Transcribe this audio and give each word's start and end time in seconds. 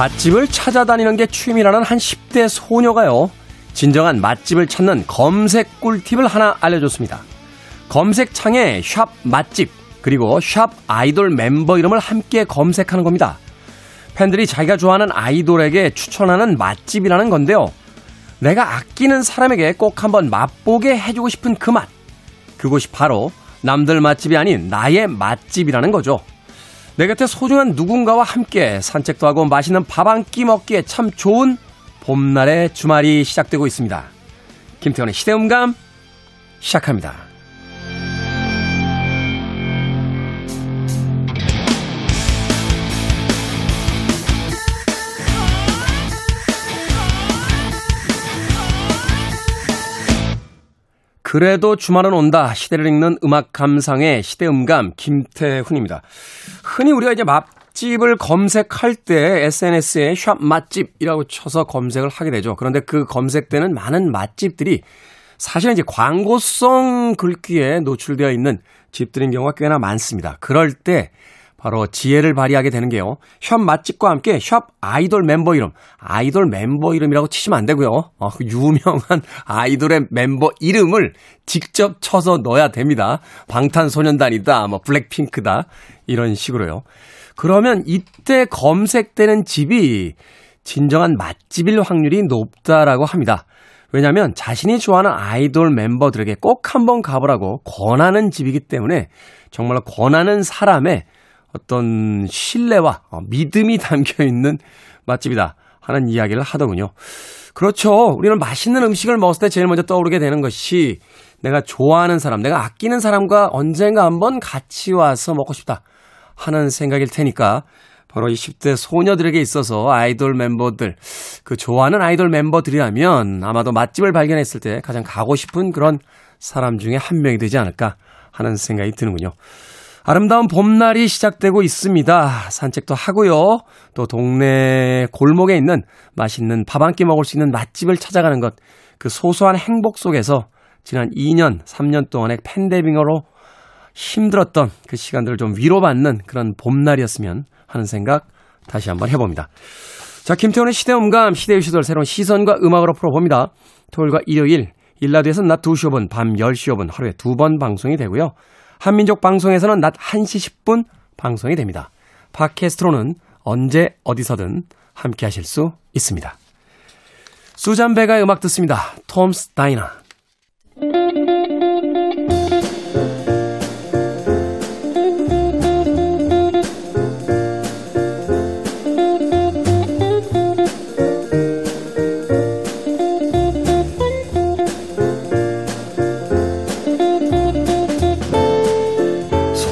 맛집을 0.00 0.48
찾아다니는 0.48 1.16
게 1.16 1.26
취미라는 1.26 1.82
한 1.82 1.98
10대 1.98 2.48
소녀가요. 2.48 3.30
진정한 3.74 4.18
맛집을 4.22 4.66
찾는 4.66 5.04
검색 5.06 5.78
꿀팁을 5.80 6.26
하나 6.26 6.56
알려줬습니다. 6.58 7.20
검색창에 7.90 8.80
샵 8.82 9.10
맛집 9.24 9.70
그리고 10.00 10.40
샵 10.40 10.70
아이돌 10.86 11.28
멤버 11.28 11.76
이름을 11.76 11.98
함께 11.98 12.44
검색하는 12.44 13.04
겁니다. 13.04 13.36
팬들이 14.14 14.46
자기가 14.46 14.78
좋아하는 14.78 15.08
아이돌에게 15.12 15.90
추천하는 15.90 16.56
맛집이라는 16.56 17.28
건데요. 17.28 17.70
내가 18.38 18.76
아끼는 18.76 19.22
사람에게 19.22 19.74
꼭 19.74 20.02
한번 20.02 20.30
맛보게 20.30 20.96
해주고 20.96 21.28
싶은 21.28 21.56
그 21.56 21.68
맛. 21.68 21.90
그곳이 22.56 22.88
바로 22.88 23.32
남들 23.60 24.00
맛집이 24.00 24.34
아닌 24.34 24.68
나의 24.70 25.08
맛집이라는 25.08 25.90
거죠. 25.90 26.20
내 27.00 27.06
곁에 27.06 27.26
소중한 27.26 27.72
누군가와 27.72 28.24
함께 28.24 28.78
산책도 28.82 29.26
하고 29.26 29.46
맛있는 29.46 29.84
밥 29.84 30.06
한 30.06 30.22
끼 30.22 30.44
먹기에 30.44 30.82
참 30.82 31.10
좋은 31.10 31.56
봄날의 32.00 32.74
주말이 32.74 33.24
시작되고 33.24 33.66
있습니다. 33.66 34.04
김태원의 34.80 35.14
시대음감 35.14 35.74
시작합니다. 36.60 37.29
그래도 51.30 51.76
주말은 51.76 52.12
온다. 52.12 52.52
시대를 52.54 52.88
읽는 52.88 53.18
음악 53.22 53.52
감상의 53.52 54.20
시대 54.24 54.48
음감 54.48 54.94
김태훈입니다. 54.96 56.02
흔히 56.64 56.90
우리가 56.90 57.12
이제 57.12 57.22
맛집을 57.22 58.16
검색할 58.16 58.96
때 58.96 59.44
SNS에 59.44 60.16
샵 60.16 60.42
맛집이라고 60.42 61.28
쳐서 61.28 61.62
검색을 61.62 62.08
하게 62.08 62.32
되죠. 62.32 62.56
그런데 62.56 62.80
그 62.80 63.04
검색되는 63.04 63.72
많은 63.72 64.10
맛집들이 64.10 64.82
사실은 65.38 65.74
이제 65.74 65.84
광고성 65.86 67.14
글귀에 67.14 67.78
노출되어 67.78 68.32
있는 68.32 68.58
집들인 68.90 69.30
경우가 69.30 69.52
꽤나 69.52 69.78
많습니다. 69.78 70.36
그럴 70.40 70.72
때 70.72 71.12
바로 71.60 71.86
지혜를 71.86 72.34
발휘하게 72.34 72.70
되는 72.70 72.88
게요. 72.88 73.16
샵 73.40 73.58
맛집과 73.58 74.08
함께 74.08 74.38
샵 74.40 74.68
아이돌 74.80 75.24
멤버 75.24 75.54
이름, 75.54 75.72
아이돌 75.98 76.46
멤버 76.46 76.94
이름이라고 76.94 77.28
치시면 77.28 77.58
안 77.58 77.66
되고요. 77.66 77.88
어, 78.18 78.28
그 78.30 78.44
유명한 78.46 79.20
아이돌의 79.44 80.06
멤버 80.10 80.50
이름을 80.58 81.12
직접 81.44 81.96
쳐서 82.00 82.38
넣어야 82.38 82.68
됩니다. 82.68 83.20
방탄소년단이다, 83.48 84.68
뭐 84.68 84.80
블랙핑크다 84.80 85.66
이런 86.06 86.34
식으로요. 86.34 86.82
그러면 87.36 87.82
이때 87.86 88.46
검색되는 88.46 89.44
집이 89.44 90.14
진정한 90.64 91.16
맛집일 91.16 91.82
확률이 91.82 92.22
높다라고 92.22 93.04
합니다. 93.04 93.44
왜냐하면 93.92 94.34
자신이 94.34 94.78
좋아하는 94.78 95.10
아이돌 95.10 95.70
멤버들에게 95.74 96.36
꼭 96.40 96.74
한번 96.74 97.02
가보라고 97.02 97.58
권하는 97.64 98.30
집이기 98.30 98.60
때문에 98.60 99.08
정말로 99.50 99.80
권하는 99.80 100.42
사람의 100.42 101.04
어떤 101.54 102.26
신뢰와 102.28 103.02
어, 103.10 103.20
믿음이 103.28 103.78
담겨 103.78 104.24
있는 104.24 104.58
맛집이다 105.06 105.54
하는 105.80 106.08
이야기를 106.08 106.42
하더군요. 106.42 106.90
그렇죠. 107.54 107.90
우리는 108.16 108.38
맛있는 108.38 108.82
음식을 108.82 109.16
먹었을 109.16 109.40
때 109.40 109.48
제일 109.48 109.66
먼저 109.66 109.82
떠오르게 109.82 110.18
되는 110.18 110.40
것이 110.40 110.98
내가 111.42 111.60
좋아하는 111.60 112.18
사람, 112.18 112.42
내가 112.42 112.64
아끼는 112.64 113.00
사람과 113.00 113.48
언젠가 113.52 114.04
한번 114.04 114.40
같이 114.40 114.92
와서 114.92 115.34
먹고 115.34 115.52
싶다 115.52 115.82
하는 116.36 116.70
생각일 116.70 117.08
테니까 117.08 117.64
바로 118.08 118.28
이 118.28 118.34
10대 118.34 118.76
소녀들에게 118.76 119.40
있어서 119.40 119.88
아이돌 119.88 120.34
멤버들, 120.34 120.96
그 121.44 121.56
좋아하는 121.56 122.02
아이돌 122.02 122.28
멤버들이라면 122.28 123.42
아마도 123.44 123.72
맛집을 123.72 124.12
발견했을 124.12 124.60
때 124.60 124.80
가장 124.82 125.02
가고 125.04 125.36
싶은 125.36 125.70
그런 125.70 125.98
사람 126.38 126.78
중에 126.78 126.96
한 126.96 127.22
명이 127.22 127.38
되지 127.38 127.56
않을까 127.58 127.96
하는 128.32 128.56
생각이 128.56 128.92
드는군요. 128.92 129.32
아름다운 130.04 130.46
봄날이 130.48 131.08
시작되고 131.08 131.62
있습니다. 131.62 132.28
산책도 132.50 132.94
하고요. 132.94 133.58
또 133.94 134.06
동네 134.06 135.06
골목에 135.12 135.56
있는 135.56 135.82
맛있는 136.16 136.64
밥 136.64 136.82
한 136.82 136.94
끼 136.94 137.04
먹을 137.04 137.24
수 137.24 137.36
있는 137.36 137.50
맛집을 137.50 137.96
찾아가는 137.96 138.40
것. 138.40 138.54
그 138.98 139.08
소소한 139.08 139.56
행복 139.56 139.98
속에서 139.98 140.46
지난 140.84 141.10
2년, 141.10 141.62
3년 141.64 142.10
동안의 142.10 142.38
팬데믹으로 142.44 143.22
힘들었던 143.94 144.70
그 144.88 144.96
시간들을 144.96 145.36
좀 145.36 145.54
위로받는 145.56 146.20
그런 146.26 146.54
봄날이었으면 146.56 147.44
하는 147.66 147.84
생각 147.86 148.26
다시 148.66 148.88
한번 148.88 149.10
해봅니다. 149.10 149.48
자, 150.24 150.34
김태훈의 150.34 150.72
시대음감, 150.72 151.34
시대의 151.34 151.60
시절 151.60 151.82
새로운 151.82 152.04
시선과 152.04 152.56
음악으로 152.62 152.92
풀어봅니다. 152.94 153.48
토요일과 153.90 154.20
일요일, 154.26 154.70
일라드에서는 155.00 155.48
낮 155.48 155.60
2시 155.62 155.90
5분, 155.90 156.08
밤 156.10 156.34
10시 156.34 156.72
5분 156.74 156.88
하루에 156.92 157.12
두 157.12 157.34
번 157.36 157.58
방송이 157.58 157.96
되고요. 157.96 158.32
한민족 158.80 159.20
방송에서는 159.20 159.78
낮 159.78 159.92
1시 159.92 160.64
10분 160.64 160.86
방송이 161.18 161.54
됩니다. 161.54 161.90
팟캐스트로는 162.32 163.14
언제 163.42 163.94
어디서든 164.04 164.64
함께 164.94 165.26
하실 165.26 165.44
수 165.44 165.72
있습니다. 165.92 166.34
수잔 167.56 167.94
베가의 167.94 168.22
음악 168.22 168.40
듣습니다. 168.40 168.94
톰스 169.06 169.50
다이나. 169.50 170.00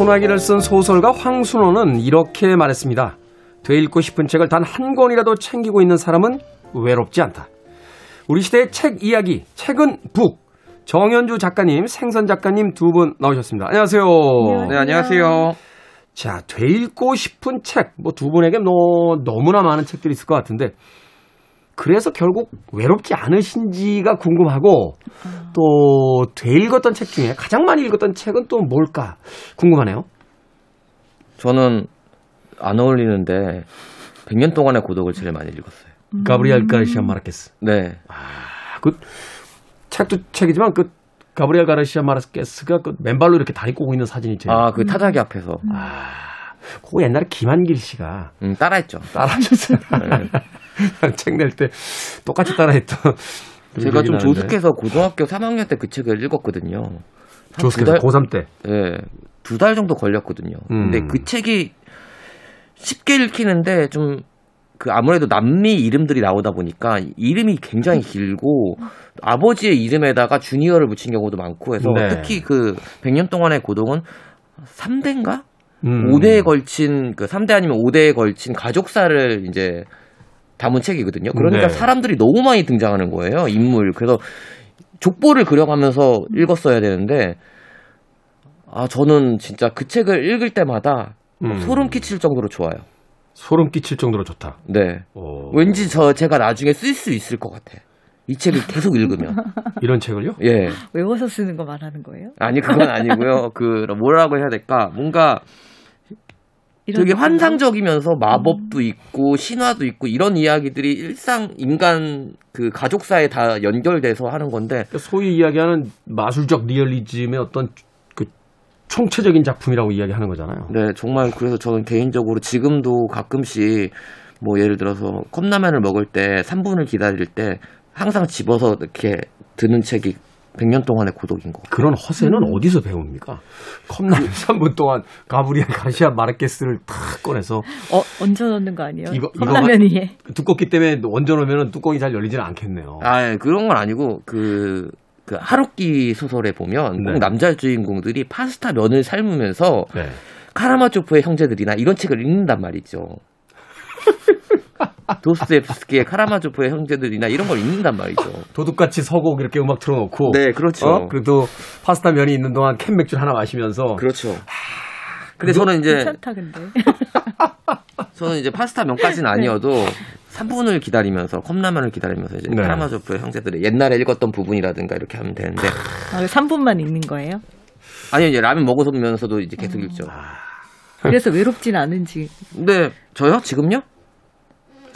소나기를 0.08 0.38
쓴 0.38 0.60
소설가 0.60 1.12
황순호는 1.12 2.00
이렇게 2.00 2.56
말했습니다. 2.56 3.16
되읽고 3.62 4.00
싶은 4.00 4.26
책을 4.26 4.48
단 4.48 4.62
한 4.62 4.94
권이라도 4.94 5.34
챙기고 5.34 5.82
있는 5.82 5.98
사람은 5.98 6.38
외롭지 6.74 7.20
않다. 7.20 7.46
우리 8.26 8.40
시대의 8.40 8.70
책 8.70 9.02
이야기, 9.02 9.44
책은 9.54 9.98
북. 10.14 10.38
정현주 10.86 11.36
작가님, 11.38 11.86
생선 11.86 12.26
작가님 12.26 12.72
두 12.72 12.90
분 12.92 13.14
나오셨습니다. 13.20 13.66
안녕하세요. 13.68 14.04
네, 14.70 14.76
안녕하세요. 14.78 15.52
자, 16.14 16.40
되읽고 16.46 17.14
싶은 17.14 17.60
책. 17.62 17.92
뭐 17.96 18.12
두 18.12 18.30
분에게 18.30 18.58
뭐 18.58 19.16
너무나 19.24 19.62
많은 19.62 19.84
책들이 19.84 20.12
있을 20.12 20.24
것 20.24 20.34
같은데 20.34 20.70
그래서 21.78 22.10
결국 22.10 22.50
외롭지 22.72 23.14
않으신지가 23.14 24.16
궁금하고 24.16 24.96
또 25.54 26.26
되읽었던 26.34 26.92
책 26.92 27.06
중에 27.06 27.34
가장 27.36 27.64
많이 27.64 27.82
읽었던 27.86 28.14
책은 28.14 28.48
또 28.48 28.58
뭘까 28.58 29.16
궁금하네요. 29.54 30.02
저는 31.36 31.86
안 32.58 32.80
어울리는데 32.80 33.62
100년 34.26 34.54
동안의 34.54 34.82
고독을 34.82 35.12
제일 35.12 35.30
많이 35.30 35.52
읽었어요. 35.52 35.92
음. 36.14 36.24
가브리엘 36.24 36.66
가르시아 36.66 37.00
마르케스. 37.00 37.52
네. 37.60 37.96
아, 38.08 38.80
그 38.82 38.98
책도 39.90 40.16
책이지만 40.32 40.74
그 40.74 40.90
가브리엘 41.36 41.64
가르시아 41.64 42.02
마르케스가 42.02 42.78
그 42.78 42.96
맨발로 42.98 43.36
이렇게 43.36 43.52
다리 43.52 43.72
꼬고 43.72 43.94
있는 43.94 44.04
사진이 44.04 44.38
제일 44.38 44.52
아, 44.52 44.72
그 44.72 44.84
타자기 44.84 45.20
앞에서. 45.20 45.58
아, 45.72 46.10
그거 46.82 47.04
옛날에 47.04 47.26
김한길 47.30 47.76
씨가 47.76 48.32
음, 48.42 48.56
따라했죠. 48.56 48.98
따라하셨어요. 49.14 49.78
책 51.16 51.36
낼 51.36 51.50
때 51.50 51.68
똑같이 52.24 52.56
따라했던. 52.56 53.14
제가 53.80 54.02
좀 54.02 54.18
조숙해서 54.18 54.72
고등학교 54.72 55.24
3학년 55.24 55.68
때 55.68 55.76
그 55.76 55.88
책을 55.88 56.22
읽었거든요. 56.24 56.82
조숙해서 57.58 57.94
고3 57.94 58.30
때. 58.30 58.46
네. 58.64 58.98
두달 59.42 59.74
정도 59.74 59.94
걸렸거든요. 59.94 60.56
음. 60.70 60.90
근데 60.90 61.06
그 61.06 61.24
책이 61.24 61.72
쉽게 62.74 63.16
읽히는데 63.16 63.88
좀 63.88 64.20
그 64.78 64.92
아무래도 64.92 65.26
남미 65.26 65.74
이름들이 65.74 66.20
나오다 66.20 66.52
보니까 66.52 67.00
이름이 67.16 67.58
굉장히 67.60 68.00
길고 68.00 68.76
아버지의 69.20 69.82
이름에다가 69.82 70.38
주니어를 70.38 70.86
붙인 70.86 71.12
경우도 71.12 71.36
많고 71.36 71.74
해서 71.74 71.90
네. 71.96 72.08
특히 72.08 72.40
그 72.40 72.76
100년 73.02 73.28
동안의 73.28 73.60
고독은 73.60 74.02
3대인가? 74.64 75.42
음. 75.84 76.06
5대에 76.12 76.44
걸친 76.44 77.14
그 77.16 77.26
3대 77.26 77.52
아니면 77.52 77.78
5대에 77.78 78.14
걸친 78.14 78.52
가족사를 78.52 79.44
이제 79.48 79.82
담은 80.58 80.82
책이거든요. 80.82 81.32
그러니까 81.32 81.68
네. 81.68 81.72
사람들이 81.72 82.16
너무 82.16 82.42
많이 82.42 82.64
등장하는 82.64 83.10
거예요. 83.10 83.48
인물. 83.48 83.92
그래서 83.92 84.18
족보를 85.00 85.44
그려가면서 85.44 86.24
읽었어야 86.34 86.80
되는데 86.80 87.36
아 88.70 88.86
저는 88.86 89.38
진짜 89.38 89.70
그 89.70 89.86
책을 89.86 90.28
읽을 90.30 90.50
때마다 90.50 91.14
음. 91.44 91.58
소름 91.60 91.88
끼칠 91.88 92.18
정도로 92.18 92.48
좋아요. 92.48 92.80
소름 93.34 93.70
끼칠 93.70 93.96
정도로 93.96 94.24
좋다. 94.24 94.58
네. 94.66 95.04
오. 95.14 95.56
왠지 95.56 95.88
저 95.88 96.12
제가 96.12 96.38
나중에 96.38 96.72
쓸 96.72 96.92
수 96.92 97.12
있을 97.12 97.38
것 97.38 97.50
같아. 97.50 97.80
이 98.26 98.36
책을 98.36 98.66
계속 98.66 98.96
읽으면. 98.96 99.36
이런 99.80 100.00
책을요? 100.00 100.32
예. 100.42 100.68
외워서 100.92 101.28
쓰는 101.28 101.56
거 101.56 101.64
말하는 101.64 102.02
거예요? 102.02 102.30
아니 102.38 102.60
그건 102.60 102.88
아니고요. 102.88 103.50
그 103.54 103.86
뭐라고 103.98 104.36
해야 104.36 104.48
될까? 104.48 104.90
뭔가 104.92 105.40
되게. 106.92 107.12
환상적이면서 107.12 108.16
마법도 108.16 108.80
있고 108.80 109.36
신화도 109.36 109.84
있고 109.86 110.06
이런 110.06 110.36
이야기들이 110.36 110.92
일상 110.92 111.54
인간 111.56 112.32
그 112.52 112.70
가족사에 112.70 113.28
다 113.28 113.62
연결돼서 113.62 114.28
하는 114.28 114.50
건데 114.50 114.84
그러니까 114.88 114.98
소위 114.98 115.36
이야기하는 115.36 115.90
마술적 116.04 116.66
리얼리즘의 116.66 117.38
어떤 117.38 117.68
그 118.14 118.24
총체적인 118.88 119.44
작품이라고 119.44 119.92
이야기하는 119.92 120.28
거잖아요. 120.28 120.68
네 120.70 120.92
정말 120.96 121.30
그래서 121.30 121.56
저는 121.56 121.84
개인적으로 121.84 122.40
지금도 122.40 123.06
가끔씩 123.08 123.92
뭐 124.40 124.58
예를 124.60 124.76
들어서 124.76 125.22
컵라면을 125.30 125.80
먹을 125.80 126.06
때 126.06 126.42
3분을 126.42 126.86
기다릴 126.86 127.26
때 127.26 127.58
항상 127.92 128.26
집어서 128.26 128.76
이렇게 128.80 129.16
드는 129.56 129.82
책이 129.82 130.14
100년 130.58 130.84
동안의 130.84 131.14
고독인 131.14 131.52
거. 131.52 131.62
그런 131.70 131.94
허세는 131.94 132.38
어디서 132.54 132.80
배웁니까? 132.82 133.40
컵라면 133.88 134.28
3분 134.28 134.74
동안 134.76 135.02
가브리엘 135.28 135.66
가시아 135.66 136.10
마르케스를 136.10 136.78
탁 136.84 137.22
꺼내서 137.22 137.58
어, 137.92 138.02
얹어 138.20 138.48
넣는 138.50 138.74
거 138.74 138.82
아니에요? 138.84 139.08
이거- 139.14 139.30
컵라면 139.32 139.80
위에. 139.82 140.16
두껍기 140.34 140.68
때문에 140.68 141.00
얹어 141.04 141.36
놓으면 141.36 141.70
뚜껑이 141.70 141.98
잘 141.98 142.12
열리지는 142.12 142.44
않겠네요. 142.44 143.00
아 143.02 143.30
예, 143.32 143.36
그런 143.36 143.68
건 143.68 143.76
아니고 143.76 144.22
그. 144.24 144.90
그 145.24 145.36
하루키 145.38 146.14
소설에 146.14 146.52
보면 146.52 147.02
네. 147.04 147.12
꼭 147.12 147.18
남자 147.18 147.52
주인공들이 147.54 148.24
파스타 148.30 148.72
면을 148.72 149.04
삶으면서 149.04 149.84
네. 149.94 150.08
카라마조프의 150.54 151.20
형제들이나 151.20 151.74
이런 151.74 151.96
책을 151.96 152.18
읽는단 152.22 152.62
말이죠. 152.62 153.18
도스토옙스키의 155.14 156.04
카라마조프의 156.04 156.70
형제들이나 156.70 157.28
이런 157.28 157.48
걸 157.48 157.58
읽는단 157.58 157.96
말이죠. 157.96 158.22
도둑같이 158.52 159.02
서곡 159.02 159.40
이렇게 159.40 159.58
음악 159.58 159.78
틀어놓고 159.78 160.32
네, 160.32 160.52
그렇죠. 160.52 160.86
어? 160.86 161.08
그래도 161.08 161.46
파스타 161.84 162.12
면이 162.12 162.32
있는 162.32 162.52
동안 162.52 162.76
캔 162.76 162.96
맥주 162.96 163.16
하나 163.16 163.32
마시면서 163.32 163.96
그렇죠. 163.96 164.34
근데 165.38 165.52
저는 165.52 165.80
이제 165.80 165.94
괜찮다 165.94 166.32
근데. 166.34 166.60
저는 168.14 168.38
이제 168.38 168.50
파스타 168.50 168.84
면까지는 168.84 169.30
아니어도 169.30 169.70
3분을 170.32 170.80
기다리면서 170.80 171.40
컵라면을 171.40 171.90
기다리면서 171.90 172.38
이제 172.38 172.48
네. 172.50 172.62
카라마조프의 172.62 173.20
형제들이 173.20 173.64
옛날에 173.64 173.96
읽었던 173.96 174.32
부분이라든가 174.32 174.96
이렇게 174.96 175.16
하면 175.18 175.34
되는데 175.34 175.68
아, 176.12 176.24
3분만 176.26 176.80
읽는 176.80 177.00
거예요? 177.02 177.40
아니 178.12 178.28
이제 178.28 178.40
라면 178.40 178.64
먹으면서도 178.64 179.40
이제 179.40 179.56
계속 179.56 179.80
읽죠. 179.80 180.04
그래서 181.02 181.30
외롭진 181.30 181.76
않은지. 181.76 182.28
근데 182.54 182.90
저요 183.14 183.40
지금요? 183.42 183.80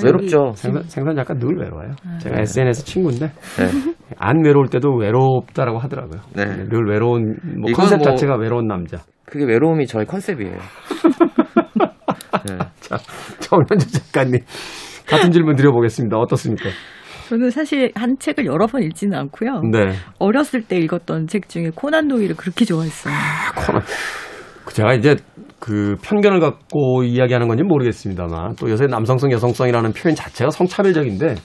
외롭죠. 0.04 0.52
생선, 0.54 0.82
생선 0.84 1.16
작가 1.16 1.34
늘 1.34 1.56
외로워요. 1.58 1.90
아. 2.06 2.18
제가 2.18 2.40
SNS 2.40 2.84
친구인데 2.84 3.26
네. 3.26 3.94
안 4.18 4.44
외로울 4.44 4.68
때도 4.68 4.94
외롭다라고 4.96 5.78
하더라고요. 5.78 6.20
네. 6.34 6.44
늘 6.68 6.86
외로운 6.88 7.36
뭐 7.60 7.72
컨셉 7.72 7.98
뭐- 7.98 8.04
자체가 8.08 8.36
외로운 8.36 8.66
남자. 8.66 8.98
그게 9.24 9.44
외로움이 9.44 9.86
저의 9.86 10.06
컨셉이에요. 10.06 10.56
네. 12.48 12.58
자, 12.80 12.96
정현주 13.40 13.90
작가님 13.92 14.40
같은 15.06 15.30
질문 15.30 15.56
드려보겠습니다. 15.56 16.16
어떻습니까? 16.16 16.70
저는 17.28 17.50
사실 17.50 17.90
한 17.94 18.16
책을 18.18 18.44
여러 18.46 18.66
번 18.66 18.82
읽지는 18.82 19.16
않고요. 19.18 19.62
네. 19.70 19.92
어렸을 20.18 20.62
때 20.62 20.76
읽었던 20.76 21.28
책 21.28 21.48
중에 21.48 21.70
코난 21.74 22.08
도일을 22.08 22.36
그렇게 22.36 22.64
좋아했어요. 22.64 23.14
코난. 23.66 23.82
그 24.64 24.74
제가 24.74 24.94
이제 24.94 25.16
그 25.62 25.94
편견을 26.02 26.40
갖고 26.40 27.04
이야기하는 27.04 27.46
건지 27.46 27.62
모르겠습니다만 27.62 28.56
또 28.58 28.68
요새 28.68 28.88
남성성 28.88 29.30
여성성이라는 29.30 29.92
표현 29.92 30.16
자체가 30.16 30.50
성차별적인데 30.50 31.36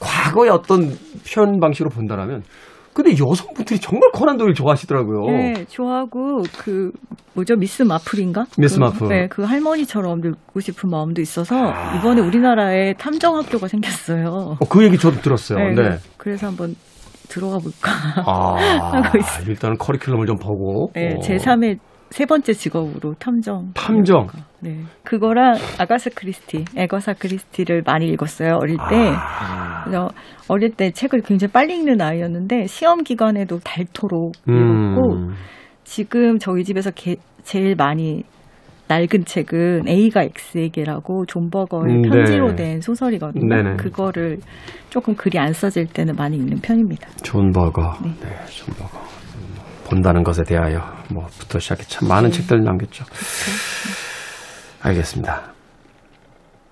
과거의 0.00 0.50
어떤 0.50 0.90
표현 1.24 1.60
방식으로 1.60 1.90
본다라면 1.90 2.42
근데 2.92 3.12
여성분들이 3.12 3.78
정말 3.78 4.10
코난 4.12 4.36
도일 4.36 4.54
좋아하시더라고요. 4.54 5.26
네, 5.30 5.64
좋아하고 5.68 6.42
그 6.58 6.90
뭐죠 7.34 7.54
미스 7.54 7.84
마플인가? 7.84 8.46
미스 8.58 8.74
그, 8.74 8.80
마플. 8.80 9.08
네, 9.08 9.28
그 9.28 9.44
할머니처럼 9.44 10.20
늙고 10.20 10.58
싶은 10.58 10.90
마음도 10.90 11.22
있어서 11.22 11.54
아. 11.54 11.96
이번에 11.98 12.20
우리나라에 12.20 12.94
탐정 12.94 13.36
학교가 13.36 13.68
생겼어요. 13.68 14.56
어, 14.58 14.64
그 14.68 14.84
얘기 14.84 14.98
저도 14.98 15.20
들었어요. 15.20 15.58
네, 15.68 15.74
네. 15.74 15.98
그래서 16.16 16.48
한번 16.48 16.74
들어가 17.28 17.58
볼까. 17.58 17.92
아, 18.26 18.56
하고 18.90 19.18
있어요. 19.18 19.44
일단은 19.46 19.76
커리큘럼을 19.76 20.26
좀 20.26 20.36
보고. 20.36 20.90
네, 20.92 21.14
어, 21.14 21.20
제 21.20 21.36
3의 21.36 21.78
세 22.10 22.26
번째 22.26 22.52
직업으로 22.52 23.14
탐정. 23.14 23.72
탐정. 23.74 24.26
네, 24.60 24.80
그거랑 25.04 25.54
아가사 25.78 26.10
크리스티, 26.14 26.64
에거사 26.76 27.14
크리스티를 27.14 27.82
많이 27.86 28.06
읽었어요 28.08 28.58
어릴 28.60 28.76
때. 28.90 28.96
아, 29.14 29.84
그래서 29.84 30.08
어릴 30.48 30.70
때 30.72 30.90
책을 30.90 31.22
굉장히 31.22 31.52
빨리 31.52 31.76
읽는 31.76 32.00
아이였는데 32.00 32.66
시험 32.66 33.02
기간에도 33.04 33.58
닳도록 33.60 34.32
읽었고 34.46 35.14
음, 35.14 35.34
지금 35.84 36.38
저희 36.38 36.64
집에서 36.64 36.90
게- 36.90 37.16
제일 37.44 37.74
많이 37.76 38.24
낡은 38.88 39.24
책은 39.24 39.86
A가 39.86 40.22
X에게라고 40.24 41.24
존 41.26 41.48
버거의 41.48 41.94
음, 41.94 42.02
네. 42.02 42.08
편지로 42.10 42.56
된 42.56 42.80
소설이거든요. 42.80 43.46
네네. 43.48 43.76
그거를 43.76 44.38
조금 44.90 45.14
글이 45.14 45.38
안 45.38 45.52
써질 45.52 45.86
때는 45.86 46.16
많이 46.16 46.36
읽는 46.36 46.58
편입니다. 46.60 47.08
존 47.22 47.52
버거. 47.52 47.98
네. 48.02 48.10
네, 48.20 48.36
존 48.46 48.74
버거. 48.74 48.98
음, 49.90 49.96
본다는 49.96 50.22
것에 50.22 50.42
대하여 50.44 50.80
뭐부터 51.10 51.58
시작해 51.58 51.82
참 51.84 52.08
많은 52.08 52.30
책들을 52.30 52.62
남겼죠. 52.62 53.04
알겠습니다. 54.82 55.52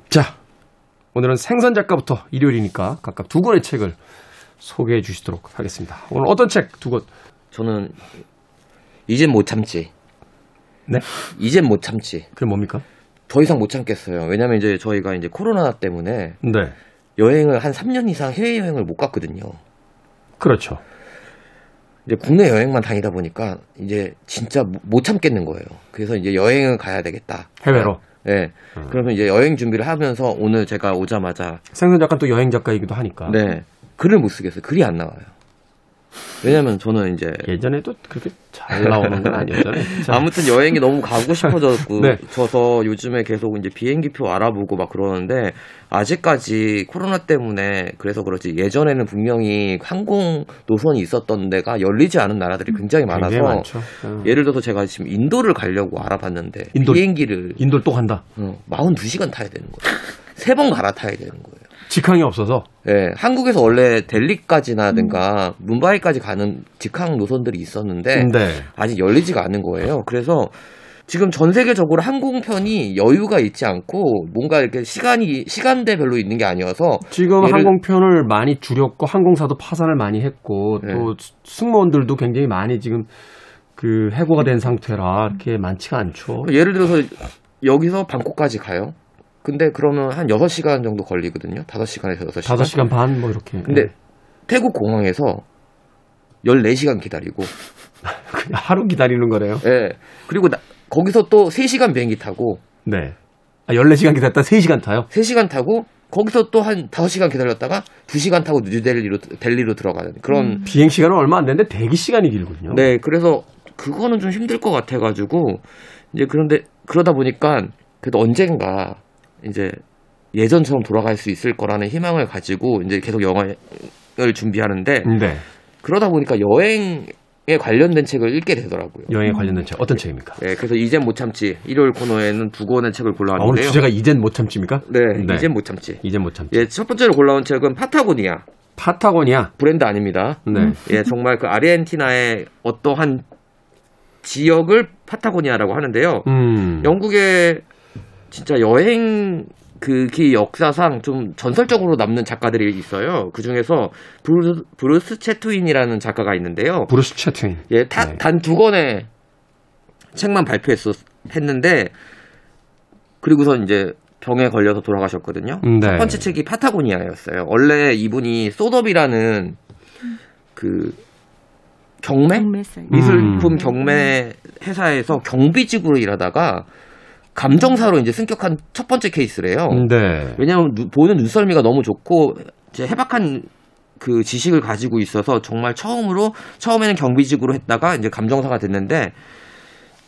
자, 0.08 0.22
오늘은 1.14 1.36
생선 1.36 1.74
작가부터 1.74 2.24
일요일이니까 2.30 2.98
각각 3.02 3.28
두 3.28 3.40
권의 3.42 3.62
책을 3.62 3.94
소개해 4.58 5.02
주시도록 5.02 5.58
하겠습니다. 5.58 5.96
오늘 6.10 6.26
어떤 6.28 6.48
책 6.48 6.68
두 6.80 6.90
권? 6.90 7.02
저는 7.50 7.90
이젠 9.06 9.30
못 9.30 9.46
참지. 9.46 9.90
네. 10.86 11.00
이젠 11.38 11.64
못 11.66 11.82
참지. 11.82 12.26
그게 12.34 12.46
뭡니까? 12.46 12.80
더 13.28 13.42
이상 13.42 13.58
못 13.58 13.68
참겠어요. 13.68 14.26
왜냐면 14.26 14.56
이제 14.56 14.78
저희가 14.78 15.14
이제 15.14 15.28
코로나 15.28 15.72
때문에 15.72 16.34
네. 16.40 16.72
여행을 17.18 17.58
한 17.58 17.72
3년 17.72 18.08
이상 18.08 18.32
해외 18.32 18.58
여행을 18.58 18.84
못 18.84 18.96
갔거든요. 18.96 19.42
그렇죠. 20.38 20.78
이제 22.08 22.16
국내 22.16 22.48
여행만 22.48 22.80
다니다 22.82 23.10
보니까 23.10 23.58
이제 23.78 24.14
진짜 24.26 24.62
못- 24.64 24.80
못 24.82 25.04
참겠는 25.04 25.44
거예요. 25.44 25.62
그래서 25.92 26.16
이제 26.16 26.34
여행을 26.34 26.78
가야 26.78 27.02
되겠다. 27.02 27.48
해외로. 27.66 28.00
네. 28.24 28.50
그러면 28.90 29.12
이제 29.12 29.28
여행 29.28 29.56
준비를 29.56 29.86
하면서 29.86 30.34
오늘 30.38 30.64
제가 30.64 30.92
오자마자 30.92 31.60
생선 31.72 32.00
작가 32.00 32.16
또 32.16 32.28
여행 32.30 32.50
작가이기도 32.50 32.94
하니까. 32.94 33.30
네. 33.30 33.62
글을 33.96 34.18
못 34.18 34.28
쓰겠어요. 34.30 34.62
글이 34.62 34.82
안 34.84 34.96
나와요. 34.96 35.18
왜냐면 36.44 36.78
저는 36.78 37.14
이제 37.14 37.32
예전에도 37.48 37.94
그렇게 38.08 38.30
잘 38.52 38.84
나오는 38.84 39.22
건 39.24 39.34
아니었잖아요. 39.34 39.82
자, 40.06 40.14
아무튼 40.14 40.46
여행이 40.46 40.78
너무 40.78 41.00
가고 41.00 41.34
싶어졌고 41.34 41.98
네. 42.06 42.16
저서 42.30 42.82
요즘에 42.84 43.24
계속 43.24 43.56
이제 43.58 43.68
비행기표 43.74 44.28
알아보고 44.30 44.76
막 44.76 44.88
그러는데 44.88 45.52
아직까지 45.90 46.84
코로나 46.88 47.18
때문에 47.18 47.92
그래서 47.98 48.22
그렇지 48.22 48.54
예전에는 48.56 49.04
분명히 49.06 49.78
항공 49.82 50.44
노선이 50.66 51.00
있었던 51.00 51.50
데가 51.50 51.80
열리지 51.80 52.20
않은 52.20 52.38
나라들이 52.38 52.72
굉장히 52.72 53.04
많아서. 53.04 53.36
어. 54.04 54.22
예를 54.24 54.44
들어서 54.44 54.60
제가 54.60 54.86
지금 54.86 55.08
인도를 55.08 55.54
가려고 55.54 56.00
알아봤는데 56.00 56.66
인도- 56.74 56.92
비행기를 56.92 57.54
인도를 57.56 57.82
또 57.84 57.92
간다. 57.92 58.22
어, 58.36 58.56
42시간 58.70 59.32
타야 59.32 59.48
되는 59.48 59.68
거예요. 59.70 59.98
세 60.36 60.54
번 60.54 60.70
갈아타야 60.70 61.12
되는 61.16 61.30
거예요. 61.32 61.67
직항이 61.88 62.22
없어서. 62.22 62.64
예, 62.88 63.10
한국에서 63.16 63.62
원래 63.62 64.02
델리까지나든가 64.06 65.54
문바이까지 65.58 66.20
가는 66.20 66.62
직항 66.78 67.16
노선들이 67.16 67.58
있었는데 67.58 68.24
네. 68.32 68.48
아직 68.76 68.98
열리지가 68.98 69.42
않은 69.44 69.62
거예요. 69.62 70.02
그래서 70.06 70.48
지금 71.06 71.30
전 71.30 71.52
세계적으로 71.52 72.02
항공편이 72.02 72.96
여유가 72.96 73.38
있지 73.40 73.64
않고 73.64 74.26
뭔가 74.34 74.60
이렇게 74.60 74.84
시간이 74.84 75.44
시간대별로 75.46 76.18
있는 76.18 76.36
게 76.36 76.44
아니어서 76.44 76.98
지금 77.08 77.40
예를- 77.44 77.52
항공편을 77.54 78.24
많이 78.28 78.56
줄였고 78.60 79.06
항공사도 79.06 79.56
파산을 79.56 79.96
많이 79.96 80.20
했고 80.20 80.80
네. 80.84 80.92
또 80.92 81.14
승무원들도 81.44 82.14
굉장히 82.16 82.46
많이 82.46 82.78
지금 82.78 83.04
그 83.74 84.10
해고가 84.12 84.44
된 84.44 84.58
상태라 84.58 85.28
이렇게 85.30 85.56
많지가 85.56 85.98
않죠. 85.98 86.44
예를 86.50 86.74
들어서 86.74 86.96
여기서 87.64 88.04
방콕까지 88.06 88.58
가요. 88.58 88.92
근데 89.48 89.70
그러면 89.72 90.12
한 90.12 90.26
6시간 90.26 90.84
정도 90.84 91.04
걸리거든요. 91.04 91.62
5시간에서 91.62 92.28
6시간. 92.28 92.56
5시간 92.58 92.90
반 92.90 93.18
뭐 93.18 93.30
이렇게. 93.30 93.62
근데 93.62 93.86
네. 93.86 93.88
태국 94.46 94.74
공항에서 94.74 95.38
14시간 96.46 97.00
기다리고 97.00 97.42
그냥 98.30 98.52
하루 98.62 98.86
기다리는 98.86 99.26
거래요. 99.30 99.58
예. 99.64 99.90
그리고 100.26 100.48
나- 100.50 100.58
거기서 100.90 101.24
또 101.30 101.48
3시간 101.48 101.94
비행기 101.94 102.16
타고 102.18 102.58
네. 102.84 103.14
아, 103.66 103.72
14시간 103.72 104.14
기다렸다 104.14 104.42
3시간 104.42 104.82
타요? 104.82 105.06
3시간 105.08 105.48
타고 105.48 105.86
거기서 106.10 106.50
또 106.50 106.60
한 106.60 106.88
5시간 106.88 107.30
기다렸다가 107.32 107.82
2시간 108.06 108.44
타고 108.44 108.60
뉴델리로 108.60 109.16
델리로 109.40 109.74
들어가는 109.74 110.12
그런 110.22 110.62
비행 110.64 110.88
시간은 110.90 111.16
얼마 111.16 111.38
안 111.38 111.46
되는데 111.46 111.68
대기 111.68 111.96
시간이 111.96 112.28
길군요. 112.30 112.74
네, 112.74 112.98
그래서 112.98 113.44
그거는 113.76 114.18
좀 114.18 114.30
힘들 114.30 114.58
것 114.60 114.70
같아 114.70 114.98
가지고 114.98 115.60
이제 116.12 116.26
그런데 116.28 116.60
그러다 116.86 117.12
보니까 117.12 117.62
그래도 118.00 118.18
언젠가 118.20 118.96
이제 119.46 119.70
예전처럼 120.34 120.82
돌아갈 120.82 121.16
수 121.16 121.30
있을 121.30 121.56
거라는 121.56 121.88
희망을 121.88 122.26
가지고 122.26 122.82
이제 122.84 123.00
계속 123.00 123.22
영화를 123.22 124.34
준비하는데 124.34 125.02
네. 125.18 125.36
그러다 125.82 126.10
보니까 126.10 126.36
여행을 126.38 127.06
관련된 127.58 128.04
책을 128.04 128.34
읽게 128.36 128.54
되더라고요. 128.56 129.06
여행에 129.10 129.32
관련된 129.32 129.64
책 129.64 129.80
어떤 129.80 129.96
책입니까? 129.96 130.34
예, 130.42 130.54
그래서 130.54 130.74
이젠 130.74 131.02
못 131.02 131.16
참지 131.16 131.56
일요일 131.64 131.92
코너에는 131.92 132.50
두 132.50 132.66
권의 132.66 132.92
책을 132.92 133.10
아, 133.10 133.14
오늘 133.14 133.16
골라왔는데요. 133.16 133.66
주제가 133.66 133.88
이젠 133.88 134.20
못 134.20 134.34
참지입니까? 134.34 134.82
네, 134.88 135.00
네. 135.26 135.34
이젠 135.34 135.52
못 135.52 135.64
참지. 135.64 135.98
이젠 136.02 136.22
못 136.22 136.34
참지. 136.34 136.58
예, 136.58 136.66
첫 136.66 136.86
번째로 136.86 137.12
골라온 137.12 137.44
책은 137.44 137.74
파타고니아 137.74 138.44
파타고니아. 138.76 139.52
브랜드 139.58 139.84
아닙니다. 139.84 140.40
네. 140.46 140.72
예, 140.92 141.02
정말 141.02 141.38
그 141.38 141.46
아르헨티나의 141.46 142.46
어떠한 142.62 143.22
지역을 144.22 144.88
파타고니아라고 145.06 145.74
하는데요. 145.74 146.22
음. 146.26 146.82
영국의 146.84 147.62
진짜 148.30 148.58
여행 148.60 149.46
그기 149.80 150.34
역사상 150.34 151.02
좀 151.02 151.34
전설적으로 151.36 151.94
남는 151.96 152.24
작가들이 152.24 152.76
있어요. 152.76 153.30
그 153.32 153.42
중에서 153.42 153.90
브루스, 154.24 154.62
브루스 154.76 155.18
채트윈이라는 155.18 156.00
작가가 156.00 156.34
있는데요. 156.34 156.86
브루스 156.88 157.16
채트윈. 157.16 157.58
예, 157.70 157.84
네. 157.84 158.16
단 158.18 158.41
두 158.41 158.56
권의 158.56 159.06
책만 160.14 160.44
발표했었 160.44 160.96
했는데 161.34 161.88
그리고서 163.20 163.56
이제 163.56 163.92
병에 164.20 164.48
걸려서 164.48 164.80
돌아가셨거든요. 164.80 165.60
네. 165.62 165.80
첫 165.80 165.96
번째 165.96 166.18
책이 166.18 166.44
파타고니아였어요. 166.44 167.44
원래 167.46 167.92
이분이 167.92 168.50
소더비라는 168.50 169.56
그 170.54 170.92
경매 172.02 172.40
경매살. 172.40 172.86
미술품 172.90 173.52
음. 173.52 173.56
경매 173.58 174.32
회사에서 174.66 175.18
경비직으로 175.18 175.98
일하다가 175.98 176.64
감정사로 177.38 177.98
이제 177.98 178.12
승격한 178.12 178.56
첫 178.72 178.88
번째 178.88 179.10
케이스래요. 179.10 179.68
네. 179.88 180.34
왜냐하면 180.38 180.74
누- 180.74 180.88
보는 180.88 181.16
눈썰미가 181.16 181.62
너무 181.62 181.82
좋고 181.82 182.34
이제 182.70 182.86
해박한 182.86 183.42
그 183.98 184.22
지식을 184.22 184.60
가지고 184.60 184.98
있어서 185.00 185.40
정말 185.40 185.74
처음으로 185.74 186.32
처음에는 186.58 186.94
경비직으로 186.94 187.54
했다가 187.54 187.94
이제 187.96 188.08
감정사가 188.08 188.58
됐는데 188.58 189.12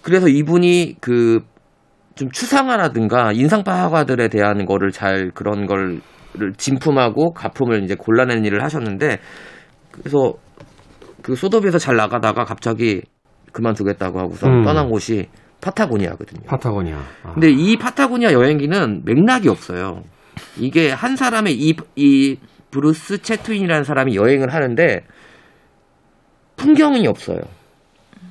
그래서 0.03 0.29
이분이 0.29 0.97
그 1.01 1.41
좀 2.17 2.31
추상화라든가 2.31 3.33
인상 3.33 3.65
파 3.65 3.85
화가들에 3.85 4.29
대한 4.29 4.67
거를 4.67 4.91
잘 4.91 5.31
그런 5.35 5.65
걸 5.65 6.01
진품하고 6.59 7.33
가품을 7.33 7.83
이제 7.85 7.95
골라내는 7.95 8.45
일을 8.45 8.63
하셨는데 8.63 9.19
그래서 9.91 10.35
그 11.23 11.35
소더비에서 11.35 11.79
잘 11.79 11.97
나가다가 11.97 12.45
갑자기 12.45 13.01
그만두겠다고 13.53 14.19
하고서 14.19 14.47
음. 14.49 14.63
떠난 14.65 14.91
곳이 14.91 15.29
파타고니아거든요. 15.61 16.43
파타고니아. 16.47 16.97
아. 17.25 17.33
근데 17.35 17.51
이 17.51 17.77
파타고니아 17.77 18.33
여행기는 18.33 19.03
맥락이 19.05 19.49
없어요. 19.49 20.03
이게 20.59 20.91
한 20.91 21.17
사람의 21.17 21.55
이, 21.55 21.75
이 21.97 22.37
브루스 22.71 23.23
채트윈이라는 23.23 23.85
사람이 23.85 24.17
여행을 24.17 24.53
하는데 24.53 25.03
풍경이 26.57 27.07
없어요. 27.07 27.41